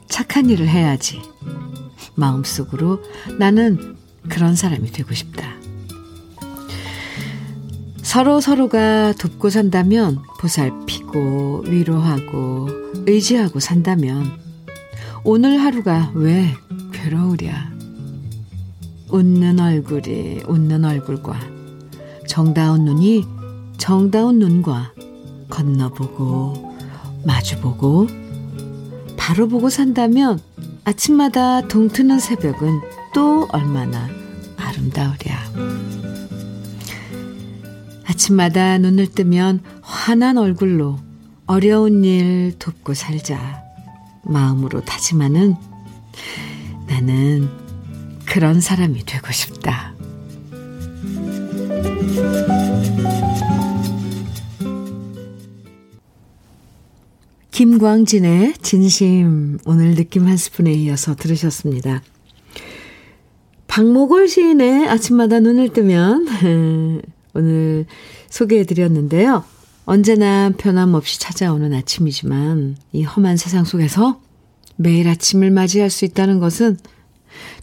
착한 0.08 0.50
일을 0.50 0.66
해야지. 0.66 1.20
마음속으로 2.16 3.02
나는 3.38 3.99
그런 4.28 4.54
사람이 4.54 4.92
되고 4.92 5.14
싶다. 5.14 5.54
서로 8.02 8.40
서로가 8.40 9.12
돕고 9.12 9.50
산다면 9.50 10.18
보살피고 10.40 11.64
위로하고 11.66 12.68
의지하고 13.06 13.60
산다면 13.60 14.32
오늘 15.22 15.60
하루가 15.60 16.10
왜 16.14 16.54
괴로우랴. 16.92 17.70
웃는 19.10 19.58
얼굴이 19.60 20.42
웃는 20.46 20.84
얼굴과 20.84 21.38
정다운 22.26 22.84
눈이 22.84 23.24
정다운 23.76 24.38
눈과 24.38 24.92
건너보고 25.48 26.76
마주보고 27.24 28.06
바로 29.16 29.48
보고 29.48 29.68
산다면 29.68 30.40
아침마다 30.84 31.66
동트는 31.68 32.18
새벽은 32.18 32.80
또 33.14 33.48
얼마나 33.52 34.08
아름다우랴. 34.56 35.50
아침마다 38.04 38.78
눈을 38.78 39.08
뜨면 39.08 39.60
환한 39.82 40.38
얼굴로 40.38 40.98
어려운 41.46 42.04
일 42.04 42.54
돕고 42.58 42.94
살자. 42.94 43.62
마음으로 44.22 44.84
다짐하는 44.84 45.54
나는 46.86 47.48
그런 48.26 48.60
사람이 48.60 49.04
되고 49.04 49.32
싶다. 49.32 49.94
김광진의 57.50 58.54
진심 58.62 59.58
오늘 59.66 59.94
느낌 59.94 60.26
한 60.26 60.36
스푼에 60.36 60.72
이어서 60.72 61.14
들으셨습니다. 61.14 62.02
박목월 63.70 64.26
시인의 64.26 64.88
아침마다 64.88 65.38
눈을 65.38 65.68
뜨면 65.72 66.26
오늘 67.34 67.86
소개해 68.28 68.64
드렸는데요. 68.64 69.44
언제나 69.86 70.50
변함없이 70.58 71.20
찾아오는 71.20 71.72
아침이지만 71.72 72.76
이 72.90 73.04
험한 73.04 73.36
세상 73.36 73.64
속에서 73.64 74.20
매일 74.74 75.06
아침을 75.08 75.52
맞이할 75.52 75.88
수 75.88 76.04
있다는 76.04 76.40
것은 76.40 76.78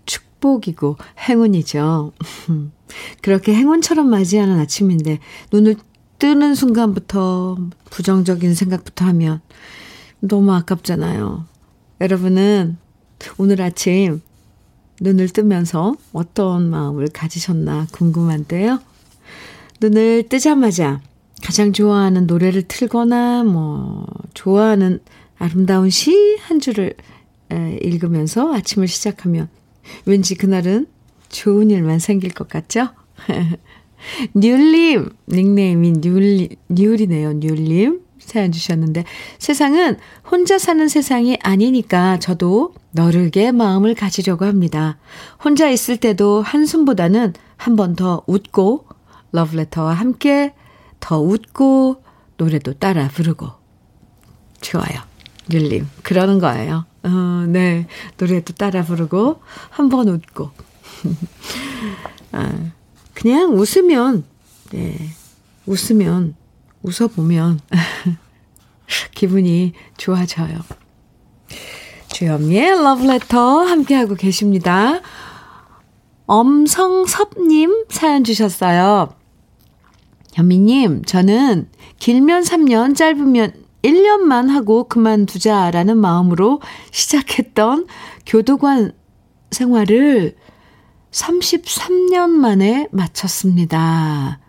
축복이고 0.05 0.95
행운이죠. 1.27 2.13
그렇게 3.21 3.53
행운처럼 3.53 4.09
맞이하는 4.09 4.57
아침인데 4.59 5.19
눈을 5.51 5.75
뜨는 6.19 6.55
순간부터 6.55 7.57
부정적인 7.89 8.55
생각부터 8.55 9.03
하면 9.07 9.41
너무 10.21 10.53
아깝잖아요. 10.53 11.45
여러분은 11.99 12.77
오늘 13.37 13.61
아침 13.61 14.21
눈을 15.01 15.29
뜨면서 15.29 15.95
어떤 16.13 16.69
마음을 16.69 17.07
가지셨나 17.07 17.87
궁금한데요. 17.91 18.79
눈을 19.81 20.27
뜨자마자 20.29 21.01
가장 21.43 21.71
좋아하는 21.71 22.25
노래를 22.25 22.63
틀거나 22.63 23.43
뭐 23.43 24.05
좋아하는 24.33 24.99
아름다운 25.37 25.89
시 25.89 26.37
한 26.47 26.59
줄을 26.59 26.93
읽으면서 27.81 28.53
아침을 28.53 28.87
시작하면 28.87 29.49
왠지 30.05 30.35
그날은 30.35 30.87
좋은 31.29 31.69
일만 31.71 31.99
생길 31.99 32.33
것 32.33 32.47
같죠? 32.47 32.89
뉴님, 34.33 35.09
닉네임이 35.27 35.93
뉴리, 35.93 36.55
뉴리네요, 36.69 37.33
뉴님. 37.33 38.01
사연 38.27 38.51
주셨는데, 38.51 39.05
세상은 39.39 39.97
혼자 40.29 40.59
사는 40.59 40.85
세상이 40.87 41.37
아니니까 41.41 42.19
저도 42.19 42.73
너르게 42.91 43.51
마음을 43.53 43.95
가지려고 43.95 44.43
합니다. 44.45 44.97
혼자 45.43 45.69
있을 45.69 45.95
때도 45.97 46.41
한숨보다는 46.41 47.33
한 47.55 47.75
번 47.77 47.95
더 47.95 48.23
웃고, 48.27 48.85
러브레터와 49.31 49.93
함께 49.93 50.53
더 50.99 51.19
웃고, 51.19 52.03
노래도 52.37 52.73
따라 52.73 53.07
부르고. 53.07 53.47
좋아요. 54.61 55.01
율님, 55.51 55.87
그러는 56.03 56.39
거예요. 56.39 56.85
어, 57.03 57.45
네. 57.47 57.87
노래도 58.17 58.53
따라 58.53 58.83
부르고, 58.83 59.39
한 59.69 59.87
번 59.89 60.09
웃고. 60.09 60.51
아, 62.33 62.71
그냥 63.13 63.53
웃으면, 63.57 64.25
네. 64.71 64.97
웃으면, 65.65 66.35
웃어보면, 66.87 67.59
기분이 69.13 69.73
좋아져요. 69.97 70.59
주현미의 72.09 72.81
러브레터 72.83 73.63
함께하고 73.63 74.15
계십니다. 74.15 75.01
엄성섭님 76.25 77.85
사연 77.89 78.23
주셨어요. 78.23 79.13
현미님, 80.33 81.03
저는 81.05 81.69
길면 81.99 82.43
3년, 82.43 82.95
짧으면 82.95 83.53
1년만 83.81 84.49
하고 84.49 84.83
그만두자라는 84.85 85.97
마음으로 85.97 86.61
시작했던 86.91 87.87
교도관 88.25 88.91
생활을 89.51 90.35
33년 91.11 92.29
만에 92.29 92.87
마쳤습니다. 92.91 94.39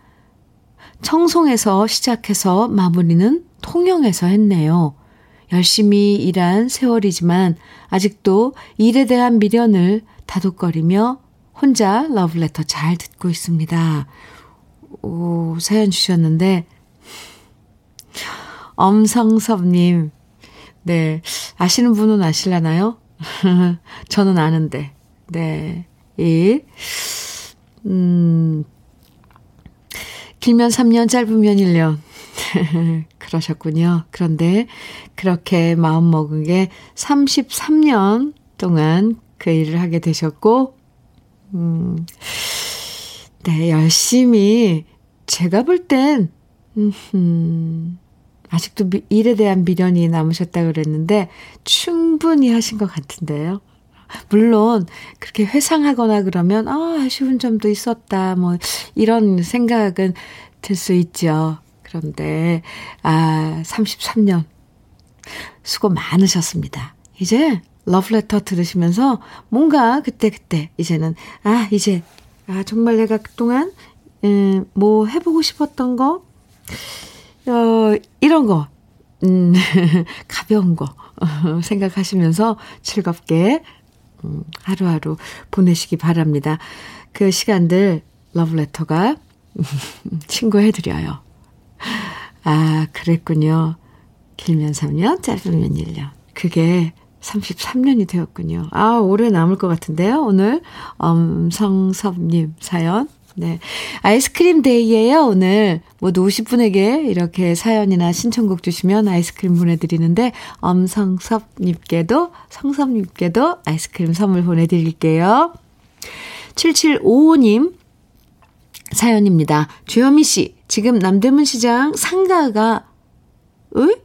청송에서 1.01 1.87
시작해서 1.87 2.67
마무리는 2.67 3.45
통영에서 3.61 4.27
했네요. 4.27 4.95
열심히 5.51 6.15
일한 6.15 6.69
세월이지만 6.69 7.55
아직도 7.87 8.53
일에 8.77 9.05
대한 9.05 9.39
미련을 9.39 10.01
다독거리며 10.25 11.19
혼자 11.59 12.07
러브레터 12.07 12.63
잘 12.63 12.97
듣고 12.97 13.29
있습니다. 13.29 14.07
오, 15.01 15.57
사연 15.59 15.89
주셨는데, 15.89 16.67
엄성섭님, 18.75 20.11
네, 20.83 21.21
아시는 21.57 21.93
분은 21.93 22.21
아실라나요? 22.21 22.97
저는 24.07 24.37
아는데, 24.37 24.93
네, 25.27 25.87
이, 26.17 26.61
음, 27.85 28.63
길면 30.39 30.69
3년, 30.69 31.09
짧으면 31.09 31.57
1년. 31.57 31.97
그러셨군요. 33.17 34.05
그런데 34.11 34.67
그렇게 35.15 35.75
마음 35.75 36.09
먹은 36.09 36.43
게 36.43 36.69
33년 36.95 38.33
동안 38.57 39.17
그 39.37 39.49
일을 39.49 39.79
하게 39.79 39.99
되셨고, 39.99 40.75
음, 41.53 42.05
네, 43.43 43.69
열심히, 43.71 44.85
제가 45.25 45.63
볼 45.63 45.87
땐, 45.87 46.31
음, 46.77 47.99
아직도 48.49 48.89
일에 49.09 49.35
대한 49.35 49.63
미련이 49.63 50.07
남으셨다 50.09 50.63
그랬는데, 50.65 51.29
충분히 51.63 52.51
하신 52.51 52.77
것 52.77 52.87
같은데요. 52.87 53.61
물론, 54.29 54.85
그렇게 55.19 55.45
회상하거나 55.45 56.23
그러면, 56.23 56.67
아, 56.67 57.01
아쉬운 57.05 57.39
점도 57.39 57.69
있었다, 57.69 58.35
뭐, 58.35 58.57
이런 58.95 59.41
생각은 59.43 60.13
들 60.61 60.75
수 60.75 60.93
있죠. 60.93 61.57
그런데, 61.83 62.61
아, 63.03 63.61
33년. 63.65 64.43
수고 65.63 65.89
많으셨습니다. 65.89 66.95
이제 67.19 67.61
러브레터 67.85 68.41
들으시면서 68.41 69.21
뭔가 69.49 70.01
그때그때 70.01 70.69
이제는, 70.77 71.15
아, 71.43 71.67
이제, 71.71 72.03
아, 72.47 72.63
정말 72.63 72.97
내가 72.97 73.17
그동안, 73.17 73.71
음, 74.23 74.65
뭐 74.73 75.05
해보고 75.07 75.41
싶었던 75.41 75.95
거, 75.95 76.23
어, 77.47 77.95
이런 78.21 78.45
거, 78.45 78.67
음, 79.23 79.53
가벼운 80.27 80.75
거, 80.75 80.85
어, 80.85 81.25
생각하시면서 81.63 82.57
즐겁게, 82.81 83.61
음, 83.63 83.78
하루하루 84.63 85.17
보내시기 85.51 85.97
바랍니다. 85.97 86.57
그 87.11 87.31
시간들 87.31 88.01
러브레터가 88.33 89.15
친구해드려요. 90.27 91.19
아, 92.43 92.87
그랬군요. 92.93 93.75
길면 94.37 94.71
3년, 94.71 95.21
짧으면 95.21 95.73
1년. 95.73 96.09
그게 96.33 96.93
33년이 97.21 98.07
되었군요. 98.07 98.69
아, 98.71 98.97
오래 98.97 99.29
남을 99.29 99.57
것 99.57 99.67
같은데요. 99.67 100.21
오늘 100.21 100.61
엄성섭님 100.97 102.55
사연. 102.59 103.09
네. 103.39 103.57
아이스크림 104.01 104.61
데이예요, 104.61 105.27
오늘. 105.27 105.79
모두 106.01 106.25
50분에게 106.25 107.07
이렇게 107.09 107.55
사연이나 107.55 108.11
신청곡 108.11 108.63
주시면 108.63 109.07
아이스크림 109.07 109.55
보내드리는데, 109.55 110.33
엄성섭님께도, 110.59 112.31
성섭님께도 112.49 113.59
아이스크림 113.63 114.11
선물 114.11 114.43
보내드릴게요. 114.43 115.53
7755님 116.55 117.75
사연입니다. 118.91 119.69
주현미 119.85 120.25
씨, 120.25 120.55
지금 120.67 120.99
남대문 120.99 121.45
시장 121.45 121.93
상가가, 121.95 122.87
에? 123.77 124.01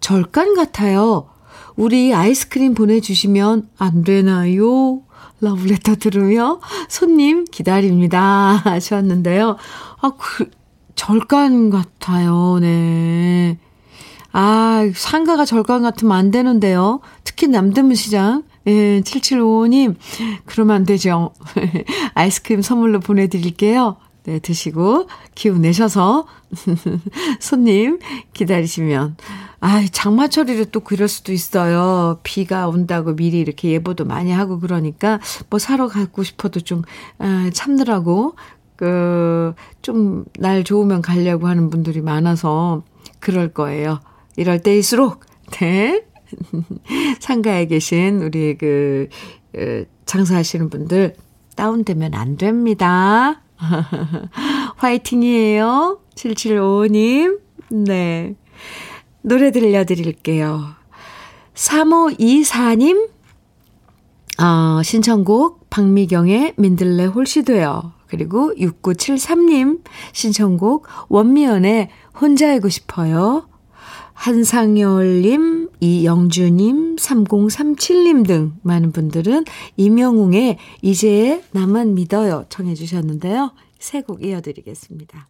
절간 0.00 0.54
같아요. 0.54 1.28
우리 1.76 2.12
아이스크림 2.12 2.74
보내주시면 2.74 3.68
안 3.78 4.02
되나요? 4.02 5.02
러브레터 5.46 5.96
들으며 5.96 6.60
손님 6.88 7.44
기다립니다. 7.44 8.60
하셨는데요. 8.64 9.56
아, 10.00 10.12
그, 10.18 10.50
절간 10.94 11.70
같아요. 11.70 12.58
네. 12.60 13.58
아, 14.32 14.90
상가가 14.94 15.44
절간 15.44 15.82
같으면 15.82 16.16
안 16.16 16.30
되는데요. 16.30 17.00
특히 17.24 17.48
남대문 17.48 17.94
시장. 17.94 18.42
예, 18.66 19.00
7755님. 19.00 19.94
그러면 20.44 20.76
안 20.76 20.84
되죠. 20.84 21.32
아이스크림 22.14 22.62
선물로 22.62 23.00
보내드릴게요. 23.00 23.96
네, 24.26 24.38
드시고 24.40 25.08
기운 25.34 25.62
내셔서 25.62 26.26
손님 27.40 27.98
기다리시면 28.32 29.16
아, 29.60 29.84
장마철이를 29.90 30.66
또 30.66 30.80
그럴 30.80 31.08
수도 31.08 31.32
있어요. 31.32 32.18
비가 32.22 32.68
온다고 32.68 33.14
미리 33.16 33.38
이렇게 33.38 33.70
예보도 33.70 34.04
많이 34.04 34.32
하고 34.32 34.58
그러니까 34.60 35.20
뭐 35.48 35.58
사러 35.58 35.88
가고 35.88 36.22
싶어도 36.22 36.60
좀 36.60 36.82
아, 37.18 37.50
참느라고 37.52 38.34
그 38.76 39.54
좀 39.82 40.24
날 40.38 40.64
좋으면 40.64 41.00
가려고 41.00 41.46
하는 41.46 41.70
분들이 41.70 42.00
많아서 42.00 42.82
그럴 43.20 43.52
거예요. 43.52 44.00
이럴 44.36 44.60
때일수록 44.60 45.20
네. 45.52 46.04
상가에 47.20 47.66
계신 47.66 48.20
우리 48.20 48.58
그 48.58 49.08
장사하시는 50.06 50.68
분들 50.70 51.14
다운되면 51.54 52.14
안 52.14 52.36
됩니다. 52.36 53.42
화이팅이에요. 54.76 56.00
7755님. 56.14 57.40
네. 57.70 58.34
노래 59.22 59.50
들려드릴게요. 59.50 60.76
3524님, 61.54 63.10
어, 64.38 64.82
신청곡 64.82 65.70
박미경의 65.70 66.54
민들레 66.56 67.06
되어. 67.44 67.92
그리고 68.06 68.54
6973님 68.56 69.82
신청곡 70.12 70.86
원미연의 71.08 71.88
혼자 72.20 72.50
알고 72.50 72.68
싶어요. 72.68 73.48
한상열님, 74.16 75.68
이영주님, 75.80 76.96
3037님 76.96 78.26
등 78.26 78.54
많은 78.62 78.90
분들은 78.90 79.44
임영웅의 79.76 80.58
이제 80.82 81.42
나만 81.52 81.94
믿어요 81.94 82.46
청해 82.48 82.74
주셨는데요. 82.74 83.52
세 83.78 84.00
곡 84.02 84.24
이어드리겠습니다. 84.24 85.28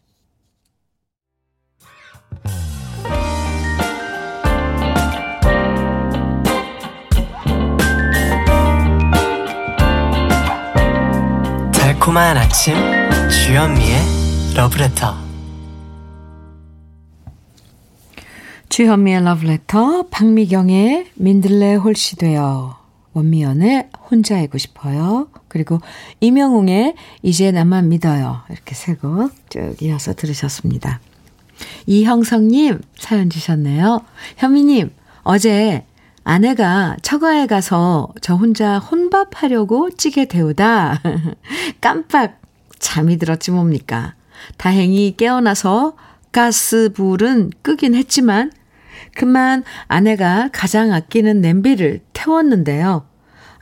달콤한 11.73 12.37
아침 12.37 12.75
주현미의 13.31 14.55
러브레터 14.57 15.26
주현미의 18.77 19.25
러브레터, 19.25 20.09
박미경의 20.11 21.07
민들레 21.15 21.77
홀씨 21.77 22.17
되어, 22.17 22.77
원미연의 23.15 23.89
혼자 24.11 24.37
알고 24.37 24.59
싶어요. 24.59 25.29
그리고 25.49 25.81
이명웅의 26.21 26.95
이제 27.23 27.53
나만 27.53 27.89
믿어요. 27.89 28.43
이렇게 28.51 28.75
세곡쭉 28.75 29.81
이어서 29.81 30.13
들으셨습니다. 30.13 31.01
이형성님 31.87 32.83
사연 32.99 33.31
주셨네요. 33.31 34.03
현미님, 34.37 34.91
어제 35.23 35.87
아내가 36.25 36.99
처가에 37.01 37.47
가서 37.47 38.13
저 38.21 38.35
혼자 38.35 38.79
혼밥하려고 38.79 39.89
찌개 39.89 40.27
데우다 40.27 41.01
깜빡 41.81 42.43
잠이 42.79 43.17
들었지 43.17 43.53
뭡니까. 43.53 44.13
다행히 44.59 45.15
깨어나서 45.17 45.97
가스불은 46.31 47.53
끄긴 47.63 47.95
했지만 47.95 48.51
그만 49.17 49.65
아내가 49.89 50.51
가장 50.53 50.93
아끼는 50.93 51.41
냄비를 51.41 52.01
태웠는데요. 52.13 53.07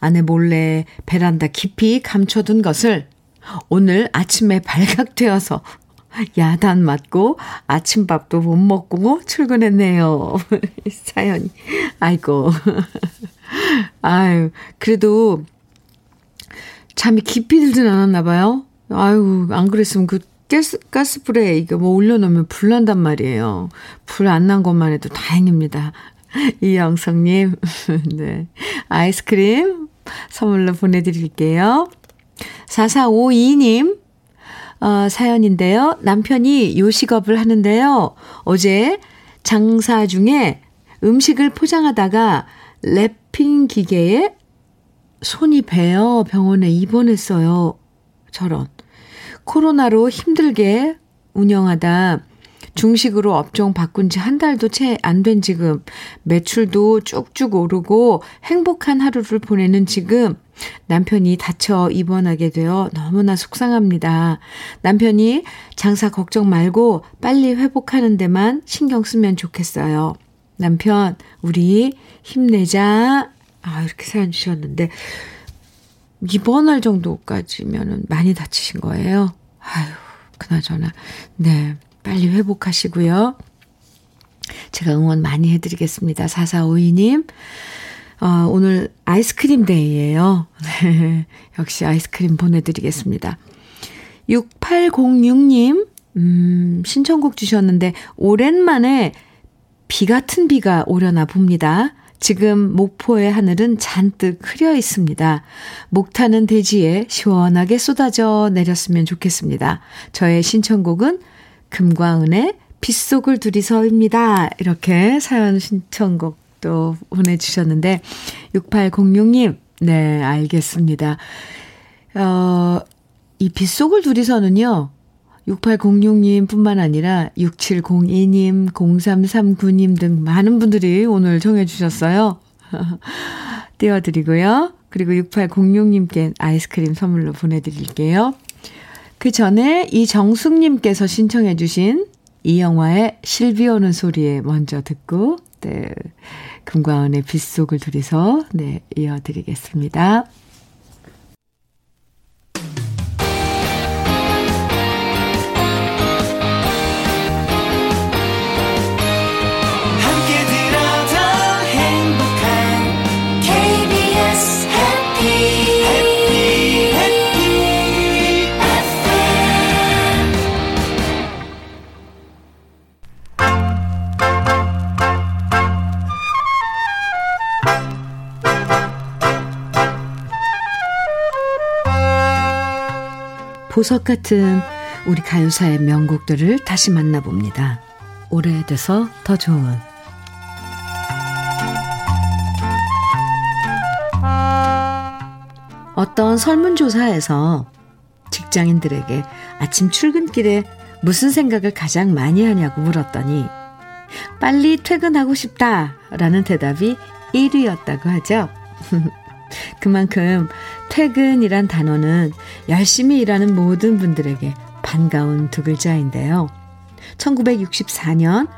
아내 0.00 0.20
몰래 0.20 0.84
베란다 1.06 1.46
깊이 1.46 2.02
감춰둔 2.02 2.60
것을 2.60 3.08
오늘 3.68 4.08
아침에 4.12 4.60
발각되어서 4.60 5.62
야단 6.36 6.82
맞고 6.84 7.38
아침밥도 7.66 8.40
못 8.40 8.56
먹고 8.56 9.22
출근했네요. 9.24 10.36
사연이. 10.90 11.50
아이고. 12.00 12.50
아유, 14.02 14.50
그래도 14.78 15.44
잠이 16.94 17.20
깊이 17.22 17.60
들진 17.60 17.86
않았나 17.86 18.22
봐요. 18.22 18.64
아유, 18.90 19.48
안 19.50 19.70
그랬으면 19.70 20.06
그 20.06 20.18
가스, 20.54 20.78
가스불에 20.90 21.58
이거 21.58 21.76
뭐 21.78 21.90
올려놓으면 21.90 22.46
불 22.46 22.68
난단 22.68 22.98
말이에요. 22.98 23.70
불 24.06 24.28
안 24.28 24.46
난 24.46 24.62
것만 24.62 24.92
해도 24.92 25.08
다행입니다. 25.08 25.92
이영성님, 26.62 27.56
네. 28.16 28.46
아이스크림 28.88 29.88
선물로 30.30 30.74
보내드릴게요. 30.74 31.88
4452님, 32.68 33.98
어, 34.80 35.08
사연인데요. 35.08 35.98
남편이 36.02 36.78
요식업을 36.78 37.38
하는데요. 37.40 38.14
어제 38.44 39.00
장사 39.42 40.06
중에 40.06 40.60
음식을 41.02 41.50
포장하다가 41.50 42.46
랩핑 42.84 43.66
기계에 43.66 44.34
손이 45.22 45.62
베어 45.62 46.24
병원에 46.28 46.70
입원했어요. 46.70 47.76
저런. 48.30 48.68
코로나로 49.44 50.08
힘들게 50.10 50.96
운영하다 51.34 52.24
중식으로 52.74 53.34
업종 53.34 53.72
바꾼 53.72 54.08
지 54.08 54.18
한 54.18 54.38
달도 54.38 54.68
채 54.68 54.96
안 55.02 55.22
된 55.22 55.40
지금 55.42 55.82
매출도 56.24 57.00
쭉쭉 57.02 57.54
오르고 57.54 58.22
행복한 58.44 59.00
하루를 59.00 59.38
보내는 59.38 59.86
지금 59.86 60.36
남편이 60.86 61.36
다쳐 61.36 61.88
입원하게 61.90 62.50
되어 62.50 62.90
너무나 62.94 63.36
속상합니다. 63.36 64.38
남편이 64.82 65.44
장사 65.76 66.10
걱정 66.10 66.48
말고 66.48 67.04
빨리 67.20 67.54
회복하는 67.54 68.16
데만 68.16 68.62
신경 68.64 69.02
쓰면 69.02 69.36
좋겠어요. 69.36 70.14
남편, 70.56 71.16
우리 71.42 71.94
힘내자. 72.22 73.30
아, 73.62 73.82
이렇게 73.82 74.04
사연 74.06 74.30
주셨는데, 74.30 74.90
입원할 76.30 76.80
정도까지면은 76.80 78.04
많이 78.08 78.34
다치신 78.34 78.80
거예요. 78.80 79.32
아유, 79.60 79.86
그나저나. 80.38 80.92
네. 81.36 81.76
빨리 82.02 82.28
회복하시고요. 82.28 83.36
제가 84.72 84.94
응원 84.94 85.22
많이 85.22 85.52
해드리겠습니다. 85.52 86.26
4452님. 86.26 87.26
어, 88.20 88.48
오늘 88.50 88.92
아이스크림 89.04 89.64
데이예요. 89.64 90.46
네. 90.82 91.26
역시 91.58 91.84
아이스크림 91.84 92.36
보내드리겠습니다. 92.36 93.38
6806님, 94.28 95.88
음, 96.16 96.82
신청곡 96.86 97.36
주셨는데, 97.36 97.92
오랜만에 98.16 99.12
비 99.88 100.06
같은 100.06 100.48
비가 100.48 100.84
오려나 100.86 101.24
봅니다. 101.24 101.94
지금 102.24 102.72
목포의 102.74 103.30
하늘은 103.30 103.76
잔뜩 103.76 104.38
흐려 104.40 104.74
있습니다. 104.74 105.42
목타는 105.90 106.46
대지에 106.46 107.04
시원하게 107.06 107.76
쏟아져 107.76 108.48
내렸으면 108.50 109.04
좋겠습니다. 109.04 109.82
저의 110.12 110.42
신청곡은 110.42 111.20
금과 111.68 112.22
은의 112.22 112.54
빗속을 112.80 113.40
둘이서입니다. 113.40 114.48
이렇게 114.58 115.20
사연 115.20 115.58
신청곡도 115.58 116.96
보내주셨는데, 117.10 118.00
6806님, 118.54 119.58
네, 119.82 120.22
알겠습니다. 120.22 121.18
어, 122.14 122.80
이 123.38 123.50
빗속을 123.50 124.00
둘이서는요, 124.00 124.88
6806님 125.48 126.48
뿐만 126.48 126.78
아니라 126.78 127.30
6702님, 127.36 128.72
0339님 128.72 129.98
등 129.98 130.22
많은 130.24 130.58
분들이 130.58 131.04
오늘 131.04 131.40
정해주셨어요. 131.40 132.38
띄워드리고요. 133.78 134.72
그리고 134.88 135.12
6806님께 135.12 136.34
아이스크림 136.38 136.94
선물로 136.94 137.32
보내드릴게요. 137.32 138.34
그 139.18 139.30
전에 139.30 139.88
이정숙님께서 139.90 141.06
신청해주신 141.06 142.06
이 142.44 142.60
영화의 142.60 143.18
실비 143.24 143.66
오는 143.68 143.90
소리에 143.92 144.40
먼저 144.42 144.82
듣고, 144.82 145.38
네, 145.62 145.88
금과은의 146.64 147.22
빗속을 147.22 147.78
둘이서, 147.78 148.44
네, 148.52 148.82
이어드리겠습니다. 148.96 150.26
보석 183.74 184.04
같은 184.04 184.60
우리 185.04 185.20
가요사의 185.20 185.80
명곡들을 185.80 186.60
다시 186.60 186.92
만나봅니다. 186.92 187.80
오래돼서 188.30 189.08
더 189.24 189.36
좋은 189.36 189.76
어떤 195.96 196.38
설문조사에서 196.38 197.68
직장인들에게 198.30 199.24
아침 199.58 199.90
출근길에 199.90 200.62
무슨 201.02 201.30
생각을 201.30 201.72
가장 201.72 202.14
많이 202.14 202.46
하냐고 202.46 202.80
물었더니 202.80 203.44
빨리 204.38 204.76
퇴근하고 204.76 205.34
싶다 205.34 205.96
라는 206.12 206.44
대답이 206.44 206.96
1위였다고 207.34 208.04
하죠. 208.04 208.48
그만큼 209.80 210.48
퇴근이란 210.90 211.66
단어는 211.66 212.32
열심히 212.68 213.20
일하는 213.20 213.54
모든 213.54 213.98
분들에게 213.98 214.54
반가운 214.82 215.50
두 215.50 215.62
글자인데요. 215.62 216.48
1964년 217.18 218.48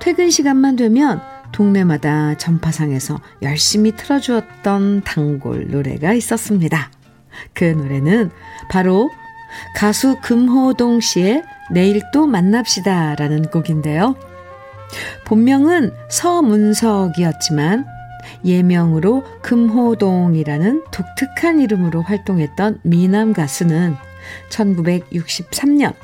퇴근 0.00 0.30
시간만 0.30 0.76
되면 0.76 1.22
동네마다 1.52 2.36
전파상에서 2.36 3.20
열심히 3.42 3.92
틀어주었던 3.92 5.02
단골 5.02 5.68
노래가 5.70 6.12
있었습니다. 6.12 6.90
그 7.52 7.64
노래는 7.64 8.30
바로 8.68 9.10
가수 9.76 10.16
금호동 10.20 11.00
씨의 11.00 11.42
내일 11.70 12.02
또 12.12 12.26
만납시다 12.26 13.14
라는 13.14 13.42
곡인데요. 13.50 14.16
본명은 15.24 15.92
서문석이었지만 16.10 17.86
예명으로 18.44 19.24
금호동이라는 19.42 20.84
독특한 20.90 21.60
이름으로 21.60 22.02
활동했던 22.02 22.80
미남 22.82 23.32
가수는 23.32 23.96
1963년 24.50 25.94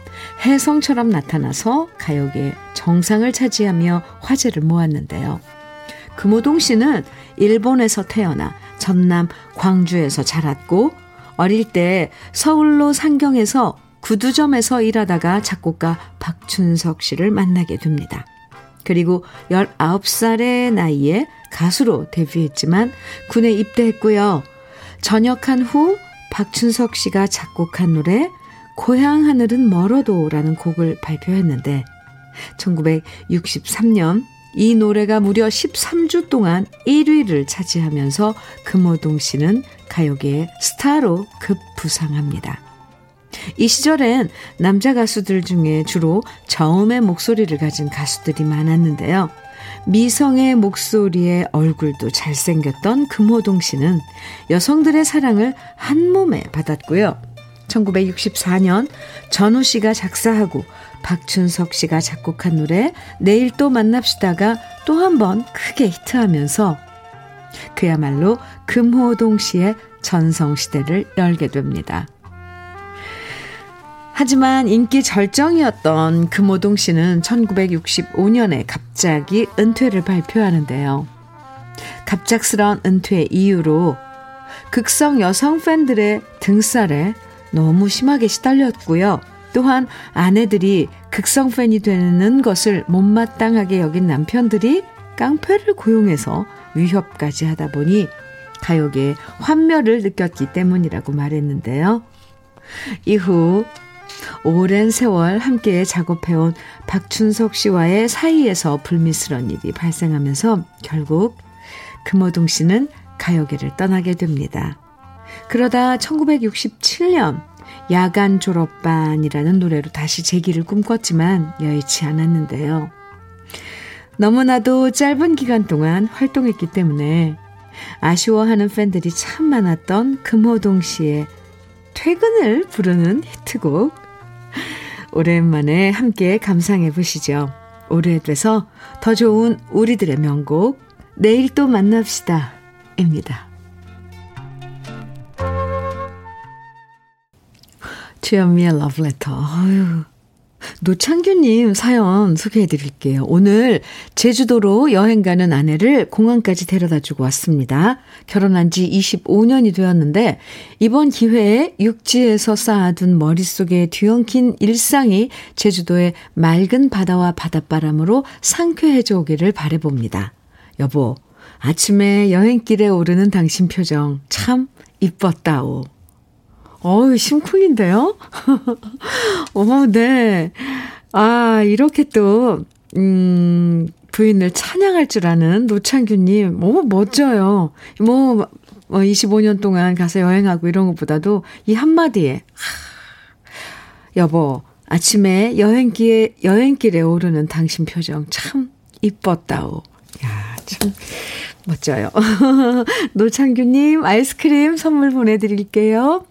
혜성처럼 0.45 1.11
나타나서 1.11 1.89
가요계 1.99 2.55
정상을 2.75 3.31
차지하며 3.33 4.03
화제를 4.21 4.63
모았는데요. 4.63 5.41
금호동 6.17 6.59
씨는 6.59 7.05
일본에서 7.37 8.03
태어나 8.03 8.55
전남 8.79 9.29
광주에서 9.55 10.23
자랐고 10.23 10.93
어릴 11.37 11.65
때 11.65 12.11
서울로 12.33 12.93
상경해서 12.93 13.79
구두점에서 14.01 14.83
일하다가 14.83 15.43
작곡가 15.43 15.99
박춘석 16.19 17.03
씨를 17.03 17.31
만나게 17.31 17.77
됩니다. 17.77 18.27
그리고 18.85 19.25
19살의 19.51 20.73
나이에 20.73 21.27
가수로 21.51 22.11
데뷔했지만 22.11 22.93
군에 23.29 23.51
입대했고요. 23.51 24.43
전역한 25.01 25.63
후 25.63 25.97
박춘석 26.31 26.95
씨가 26.95 27.27
작곡한 27.27 27.95
노래 27.95 28.31
고향 28.77 29.27
하늘은 29.27 29.69
멀어도라는 29.69 30.55
곡을 30.55 30.99
발표했는데 31.03 31.85
1963년 32.59 34.25
이 34.55 34.75
노래가 34.75 35.21
무려 35.21 35.47
13주 35.47 36.29
동안 36.29 36.67
1위를 36.87 37.47
차지하면서 37.47 38.35
금호동 38.65 39.19
씨는 39.19 39.63
가요계의 39.89 40.49
스타로 40.61 41.27
급부상합니다. 41.41 42.70
이 43.57 43.69
시절엔 43.69 44.29
남자 44.59 44.95
가수들 44.95 45.43
중에 45.43 45.85
주로 45.87 46.23
저음의 46.49 47.01
목소리를 47.01 47.57
가진 47.59 47.89
가수들이 47.89 48.45
많았는데요. 48.45 49.31
미성의 49.87 50.57
목소리에 50.57 51.47
얼굴도 51.53 52.11
잘생겼던 52.11 53.09
금호동 53.09 53.61
씨는 53.61 54.01
여성들의 54.51 55.05
사랑을 55.05 55.55
한 55.77 56.11
몸에 56.13 56.43
받았고요. 56.53 57.21
1964년 57.69 58.89
전우 59.31 59.63
씨가 59.63 59.95
작사하고 59.95 60.65
박춘석 61.03 61.73
씨가 61.73 62.01
작곡한 62.01 62.57
노래 62.57 62.93
내일 63.21 63.51
또 63.53 63.71
만납시다가 63.71 64.57
또 64.87 65.01
한 65.01 65.19
번 65.19 65.45
크게 65.55 65.89
히트하면서 65.89 66.77
그야말로 67.75 68.39
금호동 68.67 69.39
씨의 69.39 69.77
전성시대를 70.03 71.07
열게 71.17 71.47
됩니다. 71.49 72.07
하지만 74.21 74.69
인기 74.69 75.03
절정이었던 75.03 76.29
금호동 76.29 76.77
씨는 76.77 77.23
1965년에 77.23 78.65
갑자기 78.67 79.47
은퇴를 79.59 80.03
발표하는데요. 80.03 81.07
갑작스런 82.05 82.83
은퇴 82.85 83.27
이유로 83.31 83.97
극성 84.71 85.23
여성 85.23 85.59
팬들의 85.59 86.21
등살에 86.41 87.15
너무 87.51 87.89
심하게 87.89 88.29
시달렸고요. 88.29 89.23
또한 89.55 89.87
아내들이 90.13 90.89
극성 91.11 91.49
팬이 91.49 91.79
되는 91.79 92.43
것을 92.43 92.85
못마땅하게 92.89 93.81
여긴 93.81 94.07
남편들이 94.07 94.83
깡패를 95.17 95.77
고용해서 95.77 96.45
위협까지 96.75 97.47
하다 97.47 97.69
보니 97.69 98.07
가요계에 98.61 99.15
환멸을 99.39 100.03
느꼈기 100.03 100.53
때문이라고 100.53 101.13
말했는데요. 101.13 102.03
이후 103.07 103.65
오랜 104.45 104.91
세월 104.91 105.39
함께 105.39 105.85
작업해온 105.85 106.55
박춘석 106.87 107.55
씨와의 107.55 108.09
사이에서 108.09 108.79
불미스러운 108.83 109.51
일이 109.51 109.73
발생하면서 109.73 110.65
결국 110.83 111.37
금호동 112.05 112.47
씨는 112.47 112.89
가요계를 113.19 113.77
떠나게 113.77 114.15
됩니다. 114.15 114.79
그러다 115.49 115.97
1967년 115.97 117.43
야간 117.91 118.41
졸업반이라는 118.41 119.59
노래로 119.59 119.91
다시 119.91 120.23
재기를 120.23 120.65
꿈꿨지만 120.65 121.55
여의치 121.61 122.05
않았는데요. 122.05 122.91
너무나도 124.17 124.91
짧은 124.91 125.35
기간 125.37 125.67
동안 125.67 126.07
활동했기 126.07 126.67
때문에 126.73 127.37
아쉬워하는 128.01 128.69
팬들이 128.69 129.11
참 129.11 129.47
많았던 129.47 130.23
금호동 130.23 130.83
씨의 130.83 131.27
퇴근을 131.95 132.65
부르는 132.65 133.23
히트곡 133.25 134.10
오랜만에 135.13 135.91
함께 135.91 136.39
감상해 136.39 136.91
보시죠. 136.91 137.53
오래돼서 137.89 138.69
더 139.03 139.15
좋은 139.15 139.59
우리들의 139.71 140.17
명곡 140.17 140.81
내일 141.17 141.49
또 141.49 141.67
만납시다 141.67 142.53
입니다. 142.97 143.49
주현미의 148.21 148.79
러브레터. 148.79 149.33
어휴, 149.33 150.05
노창규님 150.81 151.75
사연 151.75 152.37
소개해 152.37 152.67
드릴게요. 152.67 153.25
오늘 153.27 153.81
제주도로 154.15 154.93
여행 154.93 155.23
가는 155.23 155.53
아내를 155.53 156.09
공항까지 156.09 156.67
데려다 156.67 157.01
주고 157.01 157.25
왔습니다. 157.25 157.99
결혼한 158.27 158.71
지 158.71 158.89
25년이 158.89 159.75
되었는데, 159.75 160.39
이번 160.79 161.11
기회에 161.11 161.75
육지에서 161.79 162.57
쌓아둔 162.57 163.19
머릿속에 163.19 163.87
뒤엉킨 163.87 164.57
일상이 164.61 165.31
제주도의 165.57 166.15
맑은 166.35 166.89
바다와 166.91 167.33
바닷바람으로 167.33 168.25
상쾌해져 168.41 169.19
오기를 169.21 169.53
바래봅니다. 169.53 170.33
여보, 170.81 171.15
아침에 171.59 172.33
여행길에 172.33 172.89
오르는 172.89 173.31
당신 173.31 173.69
표정 173.69 174.21
참 174.29 174.69
이뻤다오. 175.01 176.00
어우, 176.83 177.17
심쿵인데요? 177.17 178.17
어, 179.55 179.87
네. 179.87 180.53
아, 181.13 181.63
이렇게 181.63 182.05
또, 182.05 182.65
음, 182.97 183.89
부인을 184.13 184.51
찬양할 184.53 185.07
줄 185.09 185.27
아는 185.27 185.67
노창규님, 185.67 186.63
오, 186.63 186.83
멋져요. 186.83 187.73
뭐, 188.01 188.49
뭐, 188.89 189.01
25년 189.01 189.61
동안 189.61 189.95
가서 189.95 190.21
여행하고 190.21 190.69
이런 190.69 190.87
것보다도 190.87 191.45
이 191.67 191.75
한마디에, 191.75 192.43
하, 192.55 194.21
여보, 194.21 194.63
아침에 194.87 195.59
여행길에, 195.59 196.35
여행길에 196.43 197.01
오르는 197.03 197.47
당신 197.47 197.85
표정 197.85 198.27
참 198.31 198.71
이뻤다오. 199.03 199.83
야, 200.25 200.57
참, 200.67 200.93
멋져요. 201.67 202.11
노창규님, 203.13 204.05
아이스크림 204.05 204.77
선물 204.77 205.11
보내드릴게요. 205.11 206.25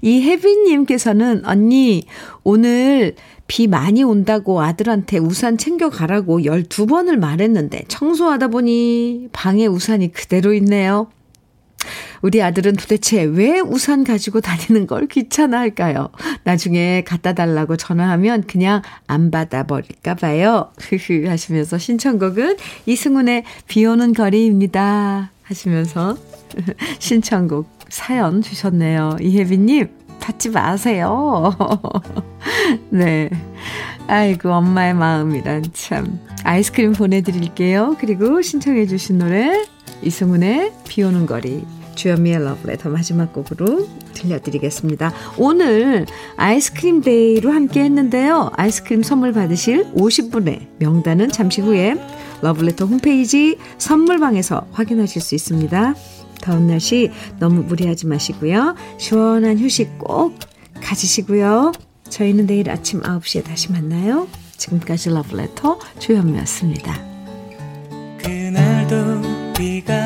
이혜빈님께서는 0.00 1.44
언니, 1.44 2.04
오늘 2.44 3.14
비 3.46 3.66
많이 3.66 4.02
온다고 4.02 4.62
아들한테 4.62 5.18
우산 5.18 5.58
챙겨가라고 5.58 6.40
12번을 6.40 7.16
말했는데 7.18 7.84
청소하다 7.88 8.48
보니 8.48 9.28
방에 9.32 9.66
우산이 9.66 10.12
그대로 10.12 10.54
있네요. 10.54 11.08
우리 12.22 12.40
아들은 12.40 12.74
도대체 12.76 13.22
왜 13.22 13.58
우산 13.60 14.04
가지고 14.04 14.40
다니는 14.40 14.86
걸 14.86 15.06
귀찮아 15.08 15.58
할까요? 15.58 16.10
나중에 16.44 17.02
갖다 17.02 17.32
달라고 17.32 17.76
전화하면 17.76 18.44
그냥 18.46 18.82
안 19.06 19.30
받아버릴까 19.30 20.14
봐요. 20.14 20.70
흐흐 20.78 21.28
하시면서 21.28 21.78
신청곡은 21.78 22.56
이승훈의 22.86 23.44
비 23.66 23.84
오는 23.84 24.12
거리입니다. 24.14 25.32
하시면서 25.42 26.16
신청곡 27.00 27.81
사연 27.92 28.40
주셨네요. 28.40 29.18
이혜빈님, 29.20 29.86
받지 30.18 30.48
마세요. 30.48 31.54
네. 32.88 33.28
아이고, 34.06 34.50
엄마의 34.50 34.94
마음이란 34.94 35.66
참. 35.74 36.18
아이스크림 36.42 36.94
보내드릴게요. 36.94 37.96
그리고 38.00 38.40
신청해주신 38.40 39.18
노래, 39.18 39.66
이승훈의 40.00 40.72
비 40.88 41.02
오는 41.02 41.26
거리. 41.26 41.66
주현미의 41.94 42.42
러브레터 42.42 42.88
마지막 42.88 43.34
곡으로 43.34 43.86
들려드리겠습니다. 44.14 45.12
오늘 45.36 46.06
아이스크림 46.38 47.02
day로 47.02 47.52
함께 47.52 47.84
했는데요. 47.84 48.52
아이스크림 48.54 49.02
선물 49.02 49.34
받으실 49.34 49.84
50분의 49.92 50.68
명단은 50.78 51.28
잠시 51.28 51.60
후에 51.60 51.96
러브레터 52.40 52.86
홈페이지 52.86 53.58
선물방에서 53.76 54.68
확인하실 54.72 55.20
수 55.20 55.34
있습니다. 55.34 55.94
더운 56.42 56.66
날씨 56.66 57.10
너무 57.38 57.62
무리하지 57.62 58.06
마시고요. 58.06 58.74
시원한 58.98 59.58
휴식 59.58 59.98
꼭 59.98 60.38
가지시고요. 60.82 61.72
저희는 62.10 62.46
내일 62.46 62.70
아침 62.70 63.00
9시에 63.00 63.44
다시 63.44 63.72
만나요. 63.72 64.28
지금까지 64.58 65.08
러브레터 65.10 65.78
주현미였습니다. 65.98 66.94
그날도 68.18 69.52
비가 69.56 70.02